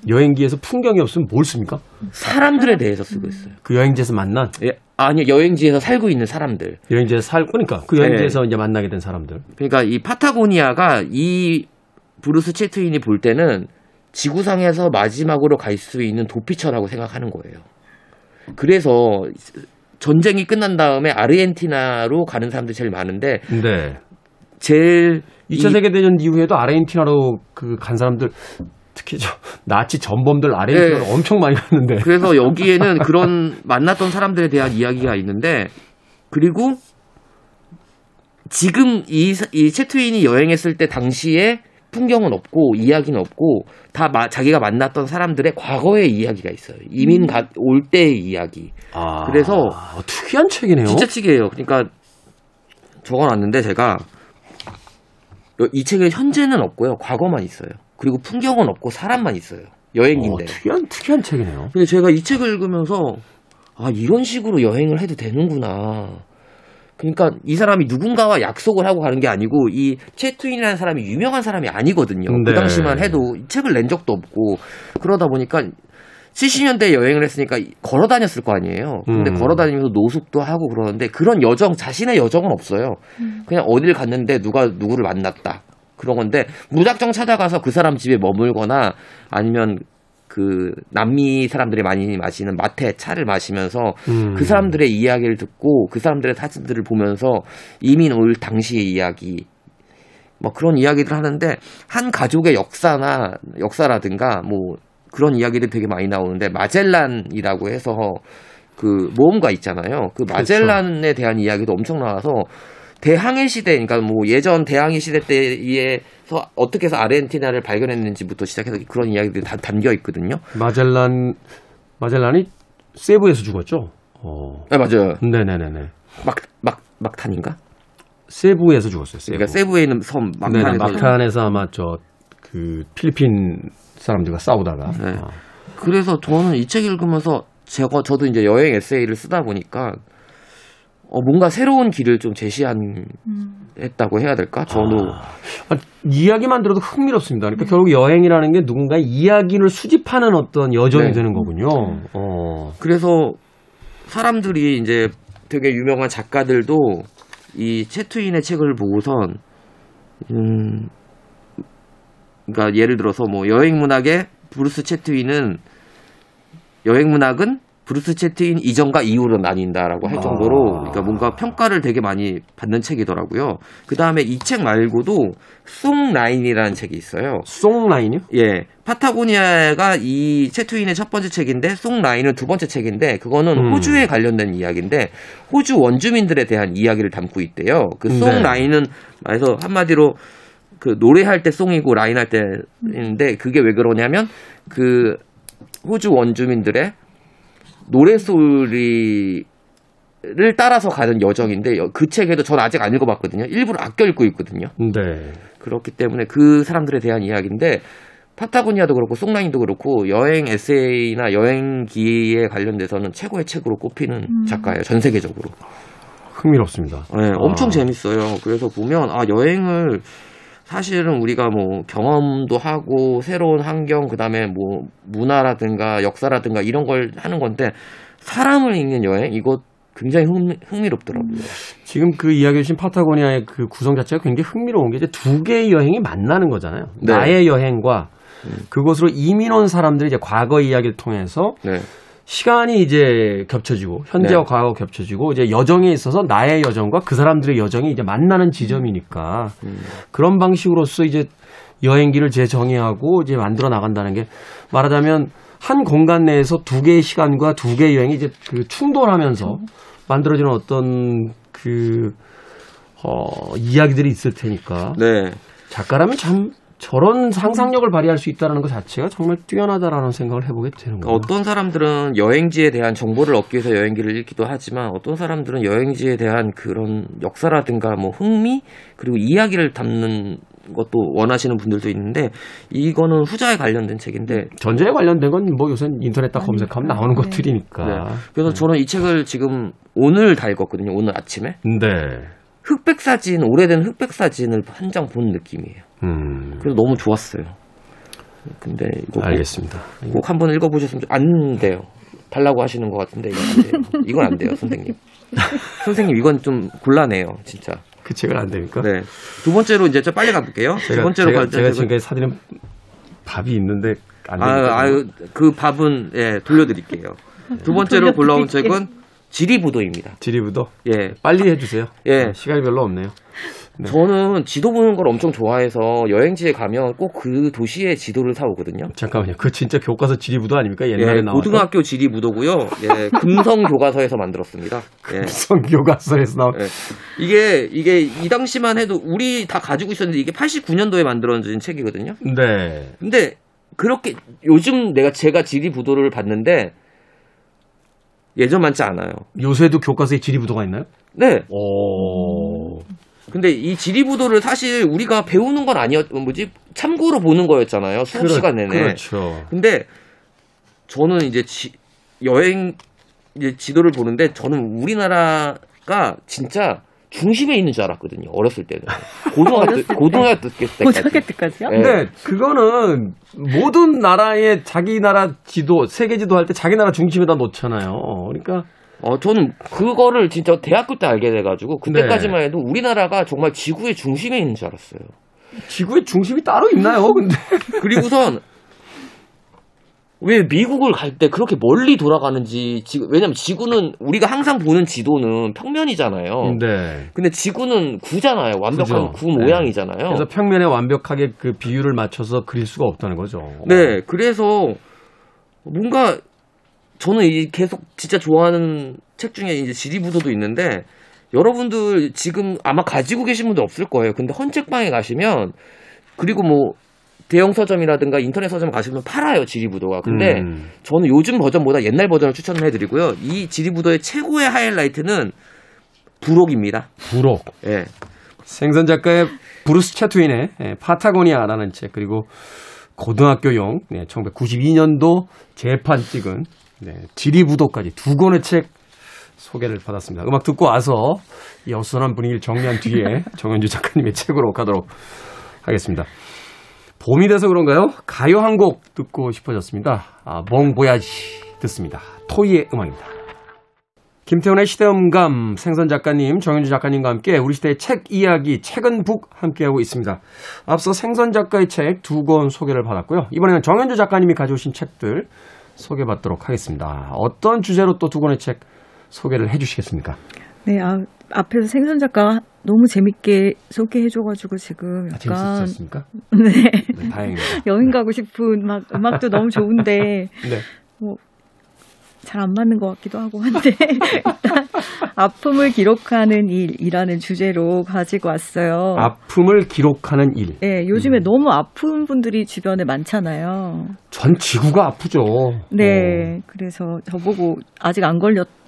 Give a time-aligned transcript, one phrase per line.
[0.07, 1.79] 여행기에서 풍경이 없으면 뭘 씁니까?
[2.11, 3.53] 사람들에 대해서 쓰고 있어요.
[3.63, 6.77] 그 여행지에서 만난 예, 아니 여행지에서 살고 있는 사람들.
[6.89, 8.03] 여행지에서 살고 그러니까 그 네.
[8.03, 9.41] 여행지에서 이제 만나게 된 사람들.
[9.55, 11.65] 그러니까 이 파타고니아가 이
[12.21, 13.67] 브루스 채트윈이 볼 때는
[14.11, 17.59] 지구상에서 마지막으로 갈 수 있는 도피처라고 생각하는 거예요.
[18.55, 19.23] 그래서
[19.99, 23.97] 전쟁이 끝난 다음에 아르헨티나로 가는 사람들이 제일 많은데 네.
[24.59, 28.29] 제일 2차 이- 세계 대전 이후에도 아르헨티나로 그 간 사람들
[28.93, 29.29] 특히 저
[29.65, 31.13] 나치 전범들 아르헨티나로 네.
[31.13, 31.95] 엄청 많이 갔는데.
[32.03, 35.67] 그래서 여기에는 그런 만났던 사람들에 대한 이야기가 있는데
[36.29, 36.73] 그리고
[38.49, 44.59] 지금 이, 사- 이 채트윈이 여행했을 때 당시에 풍경은 없고 이야기는 없고 다 마- 자기가
[44.59, 46.77] 만났던 사람들의 과거의 이야기가 있어요.
[46.91, 48.71] 이민 가, 올 때의 이야기.
[48.93, 49.69] 아, 그래서-
[50.05, 50.85] 특이한 책이네요.
[50.85, 51.49] 진짜 책이에요.
[51.49, 51.85] 그러니까
[53.03, 53.97] 적어놨는데 제가
[55.73, 56.95] 이 책에 현재는 없고요.
[56.97, 57.69] 과거만 있어요.
[57.97, 59.61] 그리고 풍경은 없고 사람만 있어요.
[59.61, 60.45] 어, 여행인데.
[60.45, 61.69] 특이한 특이한 책이네요.
[61.73, 63.15] 근데 제가 이 책을 읽으면서
[63.75, 66.19] 아 이런 식으로 여행을 해도 되는구나.
[66.99, 72.29] 그러니까 이 사람이 누군가와 약속을 하고 가는 게 아니고 이 채트윈이라는 사람이 유명한 사람이 아니거든요.
[72.29, 72.43] 네.
[72.45, 74.57] 그 당시만 해도 이 책을 낸 적도 없고
[74.99, 75.63] 그러다 보니까
[76.33, 79.03] 70년대에 여행을 했으니까 걸어 다녔을 거 아니에요.
[79.05, 79.35] 근데 음.
[79.35, 82.95] 걸어 다니면서 노숙도 하고 그러는데 그런 여정 자신의 여정은 없어요.
[83.45, 85.63] 그냥 어딜 갔는데 누가 누구를 만났다.
[85.95, 88.93] 그런 건데 무작정 찾아가서 그 사람 집에 머물거나
[89.29, 89.79] 아니면
[90.29, 94.35] 그 남미 사람들이 많이 마시는 마테 차를 마시면서 음.
[94.35, 97.41] 그 사람들의 이야기를 듣고 그 사람들의 사진들을 보면서
[97.81, 99.45] 이민 올 당시의 이야기
[100.37, 101.55] 뭐 그런 이야기들 하는데
[101.89, 104.77] 한 가족의 역사나 역사라든가 뭐
[105.11, 107.95] 그런 이야기들이 되게 많이 나오는데 마젤란이라고 해서
[108.77, 110.11] 그 모험가 있잖아요.
[110.13, 112.29] 그 마젤란에 대한 이야기도 엄청 나와서
[113.01, 119.43] 대항해 시대, 그러니까 뭐 예전 대항해 시대 때에서 어떻게 해서 아르헨티나를 발견했는지부터 시작해서 그런 이야기들이
[119.43, 120.35] 다 담겨 있거든요.
[120.57, 121.33] 마젤란
[121.99, 122.45] 마젤란이
[122.95, 123.91] 세부에서 죽었죠.
[124.21, 124.65] 어.
[124.69, 125.13] 네, 맞아요.
[125.21, 125.89] 네네네네.
[126.25, 127.55] 막, 막, 막탄인가?
[128.27, 129.19] 세부에서 죽었어요.
[129.19, 129.37] 세부.
[129.37, 130.77] 그러니까 세부에 있는 섬 막탄에서.
[130.77, 131.97] 막탄에서 아마 저
[132.51, 135.15] 그 필리핀 사람들과 싸우다가 네.
[135.21, 135.27] 아,
[135.75, 139.93] 그래서 저는 이 책 읽으면서 제가 저도 이제 여행 에세이를 쓰다 보니까
[141.11, 143.05] 어, 뭔가 새로운 길을 좀 제시한
[143.79, 144.63] 했다고 해야 될까?
[144.65, 145.11] 저도
[145.69, 145.75] 아,
[146.05, 147.47] 이야기만 들어도 흥미롭습니다.
[147.47, 151.11] 그러니까 결국 여행이라는 게 누군가의 이야기를 수집하는 어떤 여정이 네.
[151.11, 151.67] 되는 거군요.
[152.13, 152.73] 어.
[152.79, 153.33] 그래서
[154.05, 155.09] 사람들이 이제
[155.49, 156.75] 되게 유명한 작가들도
[157.55, 159.37] 이 채트윈의 책을 보고선
[160.31, 160.89] 음
[162.45, 165.57] 그러니까 예를 들어서 뭐 여행 문학의 브루스 채트윈은
[166.85, 170.79] 여행 문학은 브루스 채트윈 이전과 이후로 나뉜다라고 할 정도로 아.
[170.81, 173.57] 그러니까 뭔가 평가를 되게 많이 받는 책이더라고요.
[173.87, 175.31] 그 다음에 이 책 말고도
[175.65, 177.41] Song Line이라는 책이 있어요.
[177.45, 178.21] Song Line이요?
[178.35, 178.65] 예.
[178.85, 183.73] 파타고니아가 이 채트윈의 첫 번째 책인데 Song Line은 두 번째 책인데 그거는 음.
[183.73, 185.09] 호주에 관련된 이야기인데
[185.51, 187.89] 호주 원주민들에 대한 이야기를 담고 있대요.
[187.99, 188.41] 그송 네.
[188.41, 188.85] 라인은
[189.23, 190.13] 말해서 한마디로
[190.79, 194.27] 그 노래할 때 송이고 라인 할 때인데 그게 왜 그러냐면
[194.69, 195.15] 그
[195.87, 196.93] 호주 원주민들의
[197.91, 199.43] 노래 소리를
[200.57, 203.45] 따라서 가는 여정인데 여- 그 책에도 전 아직 안 읽어봤거든요.
[203.45, 204.67] 일부러 아껴 읽고 있거든요.
[204.77, 205.31] 네.
[205.59, 207.81] 그렇기 때문에 그 사람들에 대한 이야기인데
[208.35, 214.81] 파타고니아도 그렇고 송라인도 그렇고 여행 에세이나 여행기에 관련돼서는 최고의 책으로 꼽히는 작가예요.
[214.83, 215.49] 전 세계적으로.
[216.33, 217.03] 흥미롭습니다.
[217.17, 217.71] 네, 엄청 아.
[217.71, 218.37] 재밌어요.
[218.43, 219.99] 그래서 보면 아 여행을
[220.69, 227.71] 사실은 우리가 뭐 경험도 하고 새로운 환경 그다음에 뭐 문화라든가 역사라든가 이런 걸 하는 건데
[228.19, 229.61] 사람을 읽는 여행 이거
[229.95, 231.37] 굉장히 흥미, 흥미 롭더라고요.
[231.85, 236.01] 지금 그 이야기해 주신 파타고니아의 그 구성 자체가 굉장히 흥미로운 게 이제 두 개의 여행이
[236.01, 236.85] 만나는 거잖아요.
[237.01, 237.13] 네.
[237.13, 238.09] 나의 여행과
[238.69, 241.79] 그곳으로 이민 온 사람들이 이제 과거 이야기를 통해서 네.
[242.29, 244.47] 시간이 이제 겹쳐지고 현재와 네.
[244.47, 249.79] 과거가 겹쳐지고 이제 여정에 있어서 나의 여정과 그 사람들의 여정이 이제 만나는 지점이니까 음.
[250.11, 251.25] 그런 방식으로서 이제
[251.81, 254.27] 여행기를 재정의하고 이제 만들어 나간다는 게
[254.71, 259.57] 말하자면 한 공간 내에서 두 개의 시간과 두 개의 여행이 이제 그 충돌하면서
[260.07, 262.13] 만들어지는 어떤 그
[263.03, 265.31] 어, 이야기들이 있을 테니까 네.
[265.69, 271.07] 작가라면 참 저런 상상력을 발휘할 수 있다는 것 자체가 정말 뛰어나다라는 생각을 해보게 되는 그러니까
[271.07, 271.15] 거예요.
[271.17, 277.05] 어떤 사람들은 여행지에 대한 정보를 얻기 위해서 여행기를 읽기도 하지만 어떤 사람들은 여행지에 대한 그런
[277.21, 278.61] 역사라든가 뭐 흥미
[278.95, 280.37] 그리고 이야기를 담는
[280.75, 282.29] 것도 원하시는 분들도 있는데
[282.69, 286.93] 이거는 후자에 관련된 책인데 전제에 관련된 건 뭐 요새 인터넷 딱 검색하면 아니까.
[287.05, 287.21] 나오는 네.
[287.21, 287.85] 것들이니까.
[287.85, 288.15] 네.
[288.33, 290.91] 그래서 저는 이 책을 지금 오늘 다 읽었거든요.
[290.93, 291.87] 오늘 아침에 네.
[292.69, 295.81] 흑백 사진 오래된 흑백 사진을 한 장 본 느낌이에요.
[296.03, 296.57] 음.
[296.59, 297.43] 그래서 너무 좋았어요.
[298.59, 299.79] 근데 이거 알겠습니다.
[300.03, 301.81] 꼭, 꼭 한번 읽어보셨으면 좋- 안 돼요.
[302.29, 304.01] 달라고 하시는 것 같은데 이건 안 돼요.
[304.05, 304.93] 이건 안 돼요, 선생님.
[305.85, 307.73] 선생님 이건 좀 곤란해요, 진짜.
[308.03, 308.81] 그 책은 안 됩니까?
[308.81, 309.01] 네.
[309.43, 310.75] 두 번째로 이제 좀 빨리 가볼게요.
[310.79, 312.37] 두 제가, 번째로 제가, 갈 제가 때 지금까지 사드린
[313.25, 313.95] 밥이 있는데
[314.27, 314.79] 안 아, 됩니까?
[314.79, 317.13] 아유, 그 밥은 예 돌려드릴게요.
[317.63, 318.87] 두 번째로 골라온 책은
[319.29, 320.15] 지리부도입니다.
[320.19, 321.11] 지리부도 예.
[321.21, 321.85] 빨리 해주세요.
[322.07, 322.31] 예.
[322.33, 323.09] 시간이 별로 없네요.
[323.81, 323.85] 네.
[323.85, 328.89] 저는 지도 보는 걸 엄청 좋아해서 여행지에 가면 꼭 그 도시의 지도를 사오거든요.
[328.95, 329.33] 잠깐만요.
[329.37, 330.85] 그 진짜 교과서 지리부도 아닙니까?
[330.89, 332.51] 옛날에 예, 나왔던 고등학교 지리부도고요.
[332.83, 334.81] 예, 금성 교과서에서 만들었습니다.
[335.13, 335.27] 예.
[335.27, 336.65] 성 교과서에서 나온 예.
[337.23, 342.15] 이게 이게 이 당시만 해도 우리 다 가지고 있었는데 이게 89년도에 만들어진 책이거든요.
[342.21, 342.89] 네.
[342.99, 343.35] 근데
[343.75, 344.15] 그렇게
[344.45, 346.73] 요즘 내가 제가 지리 부도를 봤는데
[348.37, 349.11] 예전 많지 않아요.
[349.41, 350.85] 요새도 교과서에 지리부도가 있나요?
[351.13, 351.43] 네.
[351.49, 352.81] 오.
[353.31, 358.05] 근데 이 지리 부도를 사실 우리가 배우는 건 아니었 뭐지 참고로 보는 거였잖아요.
[358.05, 358.69] 수업 그렇- 시간 내내.
[358.79, 359.45] 그렇죠.
[359.49, 359.85] 근데
[360.87, 361.73] 저는 이제 지-
[362.23, 362.75] 여행
[363.35, 368.29] 이제 지도를 보는데 저는 우리나라가 진짜 중심에 있는 줄 알았거든요.
[368.31, 368.83] 어렸을 때는
[369.33, 369.93] 고등학교 어렸을 때.
[369.95, 370.83] 고등학교 때까지.
[370.83, 371.69] 고등학교 때까지요?
[371.69, 371.81] 네.
[371.81, 377.91] 근데 그거는 모든 나라의 자기 나라 지도, 세계 지도 할 때 자기 나라 중심에다 놓잖아요.
[378.27, 378.63] 그러니까
[379.01, 381.91] 어, 저는 그거를 진짜 대학교 때 알게 돼가지고 네.
[381.93, 384.99] 그때까지만 해도 우리나라가 정말 지구의 중심에 있는 줄 알았어요.
[385.67, 387.11] 지구의 중심이 따로 있나요?
[387.13, 387.33] 근데
[387.81, 388.39] 그리고선
[390.21, 396.57] 왜 미국을 갈 때 그렇게 멀리 돌아가는지 지금 왜냐면 지구는 우리가 항상 보는 지도는 평면이잖아요.
[396.59, 397.09] 네.
[397.13, 398.55] 근데 지구는 구잖아요.
[398.59, 399.11] 완벽한 구죠.
[399.11, 399.45] 구 네.
[399.45, 400.09] 모양이잖아요.
[400.09, 403.39] 그래서 평면에 완벽하게 그 비율을 맞춰서 그릴 수가 없다는 거죠.
[403.65, 404.73] 네, 그래서
[405.63, 406.17] 뭔가
[406.97, 410.83] 저는 이 계속 진짜 좋아하는 책 중에 이제 지리부도도 있는데
[411.33, 414.13] 여러분들 지금 아마 가지고 계신 분들 없을 거예요.
[414.13, 415.53] 근데 헌책방에 가시면
[416.17, 416.73] 그리고 뭐
[417.29, 420.01] 대형 서점이라든가 인터넷 서점 가시면 팔아요 지리부도가.
[420.01, 420.69] 근데 음.
[420.83, 423.13] 저는 요즘 버전보다 옛날 버전을 추천을 해드리고요.
[423.21, 425.31] 이 지리부도의 최고의 하이라이트는
[426.21, 426.89] 부록입니다.
[426.97, 427.45] 부록.
[427.65, 427.85] 예.
[428.43, 429.27] 생선 작가의
[429.63, 432.23] 브루스 채트윈의 예, 파타고니아라는 책 그리고
[432.95, 436.45] 고등학교용 네, 1992년도 재판 찍은
[436.81, 438.67] 네, 지리부도까지 두 권의 책
[439.37, 440.25] 소개를 받았습니다.
[440.27, 440.93] 음악 듣고 와서
[441.65, 444.87] 이 어수선한 분위기를 정리한 뒤에 정현주 작가님의 책으로 가도록
[445.61, 446.05] 하겠습니다.
[446.99, 447.87] 봄이 돼서 그런가요?
[448.05, 450.03] 가요 한 곡 듣고 싶어졌습니다.
[450.25, 451.07] 아, Bon Voyage
[451.61, 451.99] 듣습니다.
[452.27, 453.05] 토이의 음악입니다.
[454.25, 460.19] 김태훈의 시대음감 생선 작가님, 정현주 작가님과 함께 우리 시대의 책 이야기, 책은 book 함께하고 있습니다.
[460.67, 463.27] 앞서 생선 작가의 책 두 권 소개를 받았고요.
[463.31, 465.27] 이번에는 정현주 작가님이 가져오신 책들
[465.75, 467.09] 소개받도록 하겠습니다.
[467.13, 468.59] 어떤 주제로 또 두 권의 책
[469.09, 470.15] 소개를 해주시겠습니까?
[470.65, 470.99] 네, 아,
[471.33, 476.05] 앞에서 생선 작가 너무 재밌게 소개해줘가지고 지금 아, 약간 재밌으셨습니까?
[476.31, 477.43] 네 네, 다행입니다.
[477.67, 480.59] 여행 가고 싶은 막 음악도 너무 좋은데 네.
[482.21, 484.67] 잘안 맞는 것 같기도 하고 한데 일단
[485.15, 488.95] 아픔을 기록하는 일이라는 주제로 가지고 왔어요.
[488.97, 490.57] 아픔을 기록하는 일.
[490.59, 493.87] 네, 요즘에 너무 아픈 분들이 주변에 많잖아요.
[494.11, 495.21] 전 지구가 아프죠.
[495.21, 495.59] 어.
[495.71, 498.58] 네, 그래서 저보고 아직 안 걸렸다고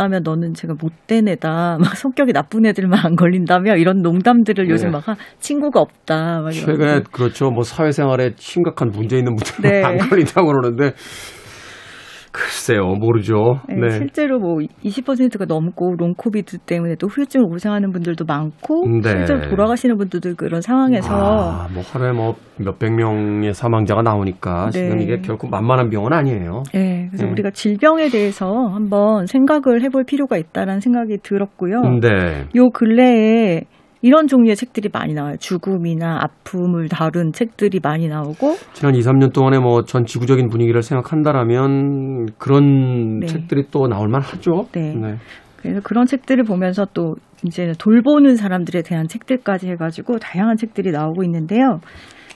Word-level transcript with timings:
없다면 0.00 0.22
너는 0.24 0.54
제가 0.54 0.74
못된 0.80 1.28
애다. 1.28 1.76
막 1.80 1.96
성격이 1.96 2.32
나쁜 2.32 2.64
애들만 2.66 2.98
안 3.04 3.16
걸린다며 3.16 3.76
이런 3.76 4.00
농담들을 4.02 4.66
네. 4.66 4.72
요즘 4.72 4.90
막 4.92 5.06
하- 5.06 5.16
친구가 5.38 5.80
없다. 5.80 6.40
막 6.40 6.50
최근에. 6.52 7.02
그렇죠. 7.12 7.50
뭐 7.50 7.62
사회생활에 7.62 8.32
심각한 8.36 8.88
문제 8.90 9.18
있는 9.18 9.36
분들 9.36 9.70
네. 9.70 9.82
안 9.84 9.98
걸린다고 9.98 10.46
그러는데 10.46 10.92
글쎄요, 12.32 12.94
모르죠. 12.94 13.60
네, 13.68 13.74
네. 13.74 13.90
실제로 13.90 14.38
뭐 14.38 14.58
20%가 14.84 15.46
넘고 15.46 15.96
롱코비드 15.98 16.58
때문에 16.58 16.94
또 16.96 17.08
후유증을 17.08 17.46
고생하는 17.48 17.90
분들도 17.90 18.24
많고 18.24 18.86
네. 19.02 19.10
실제로 19.10 19.48
돌아가시는 19.48 19.96
분들도 19.96 20.36
그런 20.36 20.60
상황에서 20.60 21.12
아, 21.12 21.68
뭐 21.72 21.82
하루에 21.82 22.12
뭐 22.12 22.36
몇백 22.58 22.92
명의 22.94 23.52
사망자가 23.52 24.02
나오니까 24.02 24.70
지금 24.70 24.98
네. 24.98 25.04
이게 25.04 25.20
결코 25.20 25.48
만만한 25.48 25.90
병은 25.90 26.12
아니에요. 26.12 26.62
네, 26.72 27.08
그래서 27.10 27.24
네. 27.24 27.30
우리가 27.32 27.50
질병에 27.50 28.08
대해서 28.10 28.68
한번 28.68 29.26
생각을 29.26 29.82
해볼 29.82 30.04
필요가 30.04 30.36
있다라는 30.36 30.80
생각이 30.80 31.18
들었고요. 31.22 31.80
네. 32.00 32.46
요 32.54 32.70
근래에 32.70 33.62
이런 34.02 34.26
종류의 34.26 34.56
책들이 34.56 34.88
많이 34.92 35.12
나와요. 35.12 35.36
죽음이나 35.38 36.20
아픔을 36.22 36.88
다룬 36.88 37.32
책들이 37.32 37.80
많이 37.82 38.08
나오고 38.08 38.54
지난 38.72 38.94
2, 38.94 39.00
3년 39.00 39.32
동안에 39.32 39.58
뭐 39.58 39.82
전 39.82 40.04
지구적인 40.04 40.48
분위기를 40.48 40.82
생각한다라면 40.82 42.26
그런 42.38 43.20
네. 43.20 43.26
책들이 43.26 43.64
또 43.70 43.88
나올 43.88 44.08
만하죠. 44.08 44.66
네. 44.72 44.94
그래서 45.56 45.80
그런 45.84 46.06
책들을 46.06 46.44
보면서 46.44 46.86
또 46.94 47.16
이제 47.44 47.72
돌보는 47.78 48.36
사람들에 48.36 48.82
대한 48.82 49.06
책들까지 49.08 49.68
해가지고 49.68 50.18
다양한 50.18 50.56
책들이 50.56 50.90
나오고 50.90 51.22
있는데요. 51.24 51.80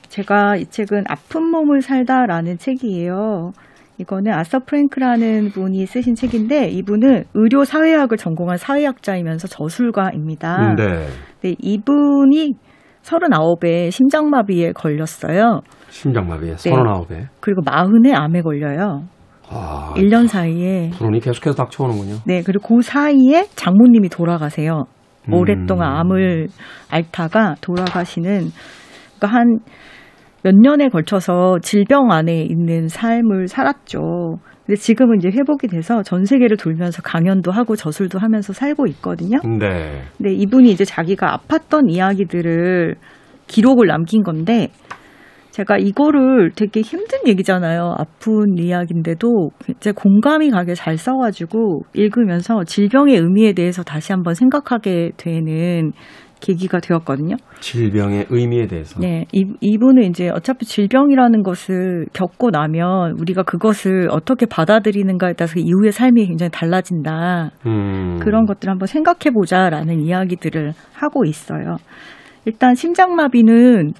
제가 0.08 0.56
이 0.56 0.66
책은 0.66 1.04
아픈 1.08 1.44
몸을 1.50 1.80
살다라는 1.80 2.58
책이에요. 2.58 3.52
이거는 3.98 4.32
아서 4.32 4.58
프랭크라는 4.58 5.50
분이 5.50 5.86
쓰신 5.86 6.14
책인데 6.14 6.68
이분은 6.68 7.24
의료 7.34 7.64
사회학을 7.64 8.16
전공한 8.16 8.56
사회학자이면서 8.56 9.48
저술가입니다. 9.48 10.74
네. 10.74 11.06
네, 11.42 11.54
이분이 11.58 12.54
39에 13.02 13.90
심장마비에 13.90 14.72
걸렸어요. 14.72 15.60
심장마비에 15.88 16.56
네. 16.56 16.70
39에. 16.70 17.28
그리고 17.40 17.62
40에 17.62 18.14
암에 18.14 18.42
걸려요. 18.42 19.04
아, 19.48 19.92
1년 19.96 20.26
사이에. 20.26 20.90
불운이 20.90 21.20
계속해서 21.20 21.54
닥쳐오는군요. 21.54 22.16
네, 22.26 22.42
그리고 22.42 22.76
그 22.76 22.82
사이에 22.82 23.44
장모님이 23.54 24.08
돌아가세요. 24.08 24.84
음. 25.28 25.34
오랫동안 25.34 25.96
암을 25.96 26.48
앓다가 26.90 27.56
돌아가시는, 27.60 28.48
그러니까 29.18 29.26
한 29.38 29.58
몇 30.44 30.54
년에 30.54 30.90
걸쳐서 30.90 31.58
질병 31.62 32.12
안에 32.12 32.42
있는 32.42 32.86
삶을 32.86 33.48
살았죠. 33.48 34.36
근데 34.66 34.76
지금은 34.78 35.16
이제 35.16 35.30
회복이 35.30 35.68
돼서 35.68 36.02
전 36.02 36.26
세계를 36.26 36.58
돌면서 36.58 37.00
강연도 37.02 37.50
하고 37.50 37.76
저술도 37.76 38.18
하면서 38.18 38.52
살고 38.52 38.86
있거든요. 38.88 39.38
네. 39.58 40.02
근데 40.18 40.32
이분이 40.34 40.70
이제 40.70 40.84
자기가 40.84 41.38
아팠던 41.38 41.90
이야기들을 41.90 42.94
기록을 43.46 43.86
남긴 43.86 44.22
건데 44.22 44.68
제가 45.50 45.78
이거를 45.78 46.50
되게 46.54 46.82
힘든 46.82 47.20
얘기잖아요. 47.26 47.94
아픈 47.96 48.58
이야기인데도 48.58 49.50
이제 49.68 49.92
공감이 49.92 50.50
가게 50.50 50.74
잘 50.74 50.98
써가지고 50.98 51.84
읽으면서 51.94 52.64
질병의 52.64 53.16
의미에 53.16 53.54
대해서 53.54 53.82
다시 53.82 54.12
한번 54.12 54.34
생각하게 54.34 55.12
되는 55.16 55.92
계기가 56.44 56.78
되었거든요. 56.78 57.36
질병의 57.60 58.26
의미에 58.28 58.66
대해서. 58.66 59.00
네, 59.00 59.24
이, 59.32 59.46
이분은 59.60 60.02
이제 60.04 60.28
어차피 60.28 60.66
질병이라는 60.66 61.42
것을 61.42 62.06
겪고 62.12 62.50
나면 62.50 63.16
우리가 63.18 63.42
그것을 63.42 64.08
어떻게 64.10 64.44
받아들이는가에 64.46 65.32
따라서 65.32 65.58
이후의 65.58 65.92
삶이 65.92 66.26
굉장히 66.26 66.50
달라진다. 66.50 67.50
음. 67.66 68.18
그런 68.20 68.44
것들을 68.44 68.70
한번 68.70 68.86
생각해 68.86 69.32
보자라는 69.34 70.00
이야기들을 70.00 70.72
하고 70.92 71.24
있어요. 71.24 71.76
일단 72.44 72.74
심장마비는 72.74 73.92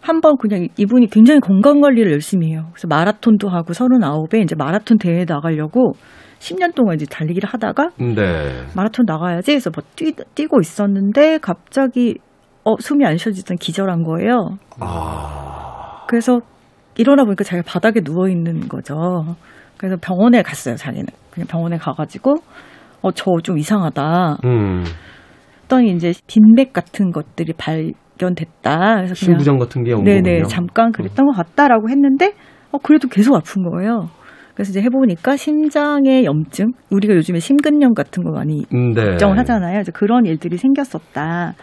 한번 0.00 0.36
그냥 0.38 0.68
이분이 0.78 1.08
굉장히 1.08 1.40
건강 1.40 1.80
관리를 1.80 2.12
열심히 2.12 2.52
해요. 2.52 2.68
그래서 2.72 2.86
마라톤도 2.88 3.48
하고 3.48 3.72
39에 3.72 4.42
이제 4.42 4.54
마라톤 4.56 4.96
대회에 4.98 5.24
나가려고 5.28 5.92
10년 6.40 6.74
동안 6.74 6.96
이제 6.96 7.06
달리기를 7.06 7.48
하다가 7.48 7.90
네. 7.98 8.64
마라톤 8.74 9.04
나가야지 9.06 9.52
해서 9.52 9.70
뭐 9.74 9.84
뛰, 9.94 10.12
뛰고 10.34 10.60
있었는데 10.60 11.38
갑자기 11.38 12.16
어 12.64 12.74
숨이 12.80 13.04
안 13.06 13.16
쉬어지던 13.16 13.58
기절한 13.58 14.02
거예요. 14.02 14.56
아. 14.80 16.04
그래서 16.08 16.40
일어나 16.96 17.24
보니까 17.24 17.44
자기가 17.44 17.64
바닥에 17.70 18.00
누워 18.00 18.28
있는 18.28 18.68
거죠. 18.68 18.94
그래서 19.76 19.96
병원에 20.00 20.42
갔어요, 20.42 20.74
자기는. 20.76 21.06
그냥 21.30 21.46
병원에 21.46 21.76
가가지고 21.78 22.34
어 23.02 23.10
저 23.12 23.30
좀 23.42 23.56
이상하다. 23.58 24.38
음. 24.44 24.84
했더니 25.62 25.92
이제 25.92 26.12
빈맥 26.26 26.72
같은 26.72 27.12
것들이 27.12 27.52
발견됐다. 27.54 28.96
그래서 28.96 29.14
신부전 29.14 29.58
같은 29.58 29.84
게온 29.84 30.04
네네 30.04 30.20
거군요. 30.22 30.44
잠깐 30.48 30.92
그랬던 30.92 31.26
것 31.26 31.32
같다라고 31.36 31.88
했는데 31.88 32.32
어 32.72 32.78
그래도 32.78 33.08
계속 33.08 33.36
아픈 33.36 33.62
거예요. 33.70 34.08
그래서 34.60 34.72
이제 34.72 34.82
해보니까 34.82 35.38
심장의 35.38 36.26
염증, 36.26 36.72
우리가 36.90 37.14
요즘에 37.14 37.38
심근염 37.38 37.94
같은 37.94 38.22
거 38.22 38.30
많이 38.30 38.66
음, 38.74 38.92
네. 38.92 39.06
걱정을 39.06 39.38
하잖아요. 39.38 39.80
이제 39.80 39.90
그런 39.90 40.26
일들이 40.26 40.58
생겼었다라고 40.58 41.54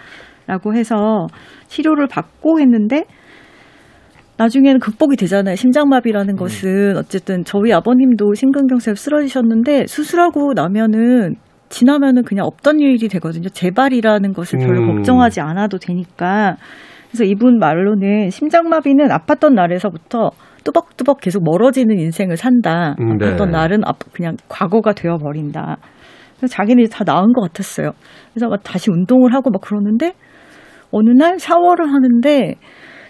해서 0.73 1.27
치료를 1.67 2.07
받고 2.07 2.59
했는데 2.59 3.03
나중에는 4.37 4.79
극복이 4.79 5.15
되잖아요. 5.15 5.55
심장마비라는 5.55 6.33
음. 6.33 6.37
것은 6.37 6.97
어쨌든 6.97 7.43
저희 7.43 7.71
아버님도 7.71 8.33
심근경색 8.33 8.97
쓰러지셨는데 8.97 9.85
수술하고 9.85 10.53
나면은 10.55 11.35
지나면은 11.69 12.23
그냥 12.23 12.47
없던 12.47 12.79
일이 12.79 13.07
되거든요. 13.09 13.49
재발이라는 13.49 14.33
것을 14.33 14.57
별로 14.57 14.81
음. 14.81 14.95
걱정하지 14.95 15.39
않아도 15.41 15.77
되니까. 15.77 16.57
그래서 17.11 17.25
이분 17.25 17.59
말로는 17.59 18.31
심장마비는 18.31 19.09
아팠던 19.09 19.53
날에서부터 19.53 20.31
뚜벅뚜벅 20.71 21.21
계속 21.21 21.43
멀어지는 21.43 21.97
인생을 21.97 22.35
산다. 22.35 22.95
음, 22.99 23.17
네. 23.17 23.25
아팠던 23.35 23.49
날은 23.51 23.81
아- 23.85 23.93
그냥 24.13 24.35
과거가 24.49 24.93
되어버린다. 24.93 25.77
그래서 26.37 26.53
자기는 26.53 26.83
이제 26.83 26.91
다 26.93 27.03
나은 27.05 27.31
것 27.33 27.41
같았어요. 27.41 27.91
그래서 28.33 28.49
막 28.49 28.61
다시 28.63 28.91
운동을 28.91 29.33
하고 29.33 29.49
막 29.49 29.61
그러는데 29.61 30.13
어느 30.91 31.09
날 31.09 31.39
샤워를 31.39 31.87
하는데 31.91 32.55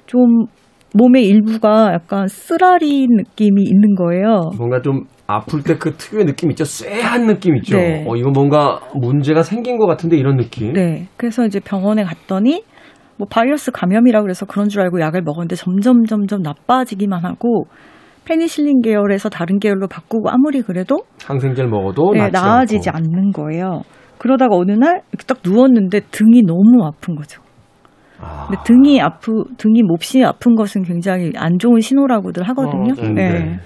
좀 0.05 0.45
몸의 0.93 1.27
일부가 1.27 1.91
약간 1.93 2.27
쓰라린 2.27 3.07
느낌이 3.17 3.61
있는 3.63 3.95
거예요. 3.95 4.51
뭔가 4.57 4.81
좀 4.81 5.01
아플 5.27 5.61
때 5.61 5.75
그 5.77 5.91
특유의 5.97 6.25
느낌 6.25 6.49
있죠? 6.51 6.63
쎄한 6.63 7.27
느낌 7.27 7.57
있죠? 7.57 7.75
네. 7.77 8.05
어, 8.07 8.15
이거 8.15 8.29
뭔가 8.29 8.79
문제가 8.95 9.43
생긴 9.43 9.77
것 9.77 9.85
같은데 9.87 10.15
이런 10.15 10.37
느낌? 10.37 10.71
네. 10.73 11.07
그래서 11.17 11.45
이제 11.45 11.59
병원에 11.59 12.03
갔더니 12.03 12.63
뭐 13.17 13.27
바이러스 13.29 13.71
감염이라 13.71 14.21
그래서 14.21 14.45
그런 14.45 14.69
줄 14.69 14.81
알고 14.81 14.99
약을 14.99 15.21
먹었는데 15.23 15.55
점점 15.55 16.05
점점 16.05 16.41
나빠지기만 16.41 17.25
하고 17.25 17.65
페니실린 18.25 18.81
계열에서 18.81 19.29
다른 19.29 19.57
계열로 19.59 19.87
바꾸고 19.87 20.29
아무리 20.29 20.61
그래도 20.61 20.97
항생제를 21.25 21.69
먹어도 21.69 22.11
네, 22.13 22.29
나아지지 22.29 22.89
않고. 22.89 22.97
않는 22.97 23.31
거예요. 23.31 23.81
그러다가 24.17 24.55
어느 24.55 24.71
날 24.71 25.01
딱 25.27 25.39
누웠는데 25.43 26.01
등이 26.11 26.43
너무 26.43 26.83
아픈 26.85 27.15
거죠. 27.15 27.41
아. 28.19 28.47
근데 28.47 28.61
등이 28.65 29.01
아프 29.01 29.31
등이 29.57 29.83
몹시 29.83 30.23
아픈 30.23 30.55
것은 30.55 30.83
굉장히 30.83 31.31
안 31.35 31.59
좋은 31.59 31.79
신호라고들 31.81 32.43
하거든요. 32.49 32.93
어, 32.93 33.13
네. 33.13 33.29
네. 33.29 33.59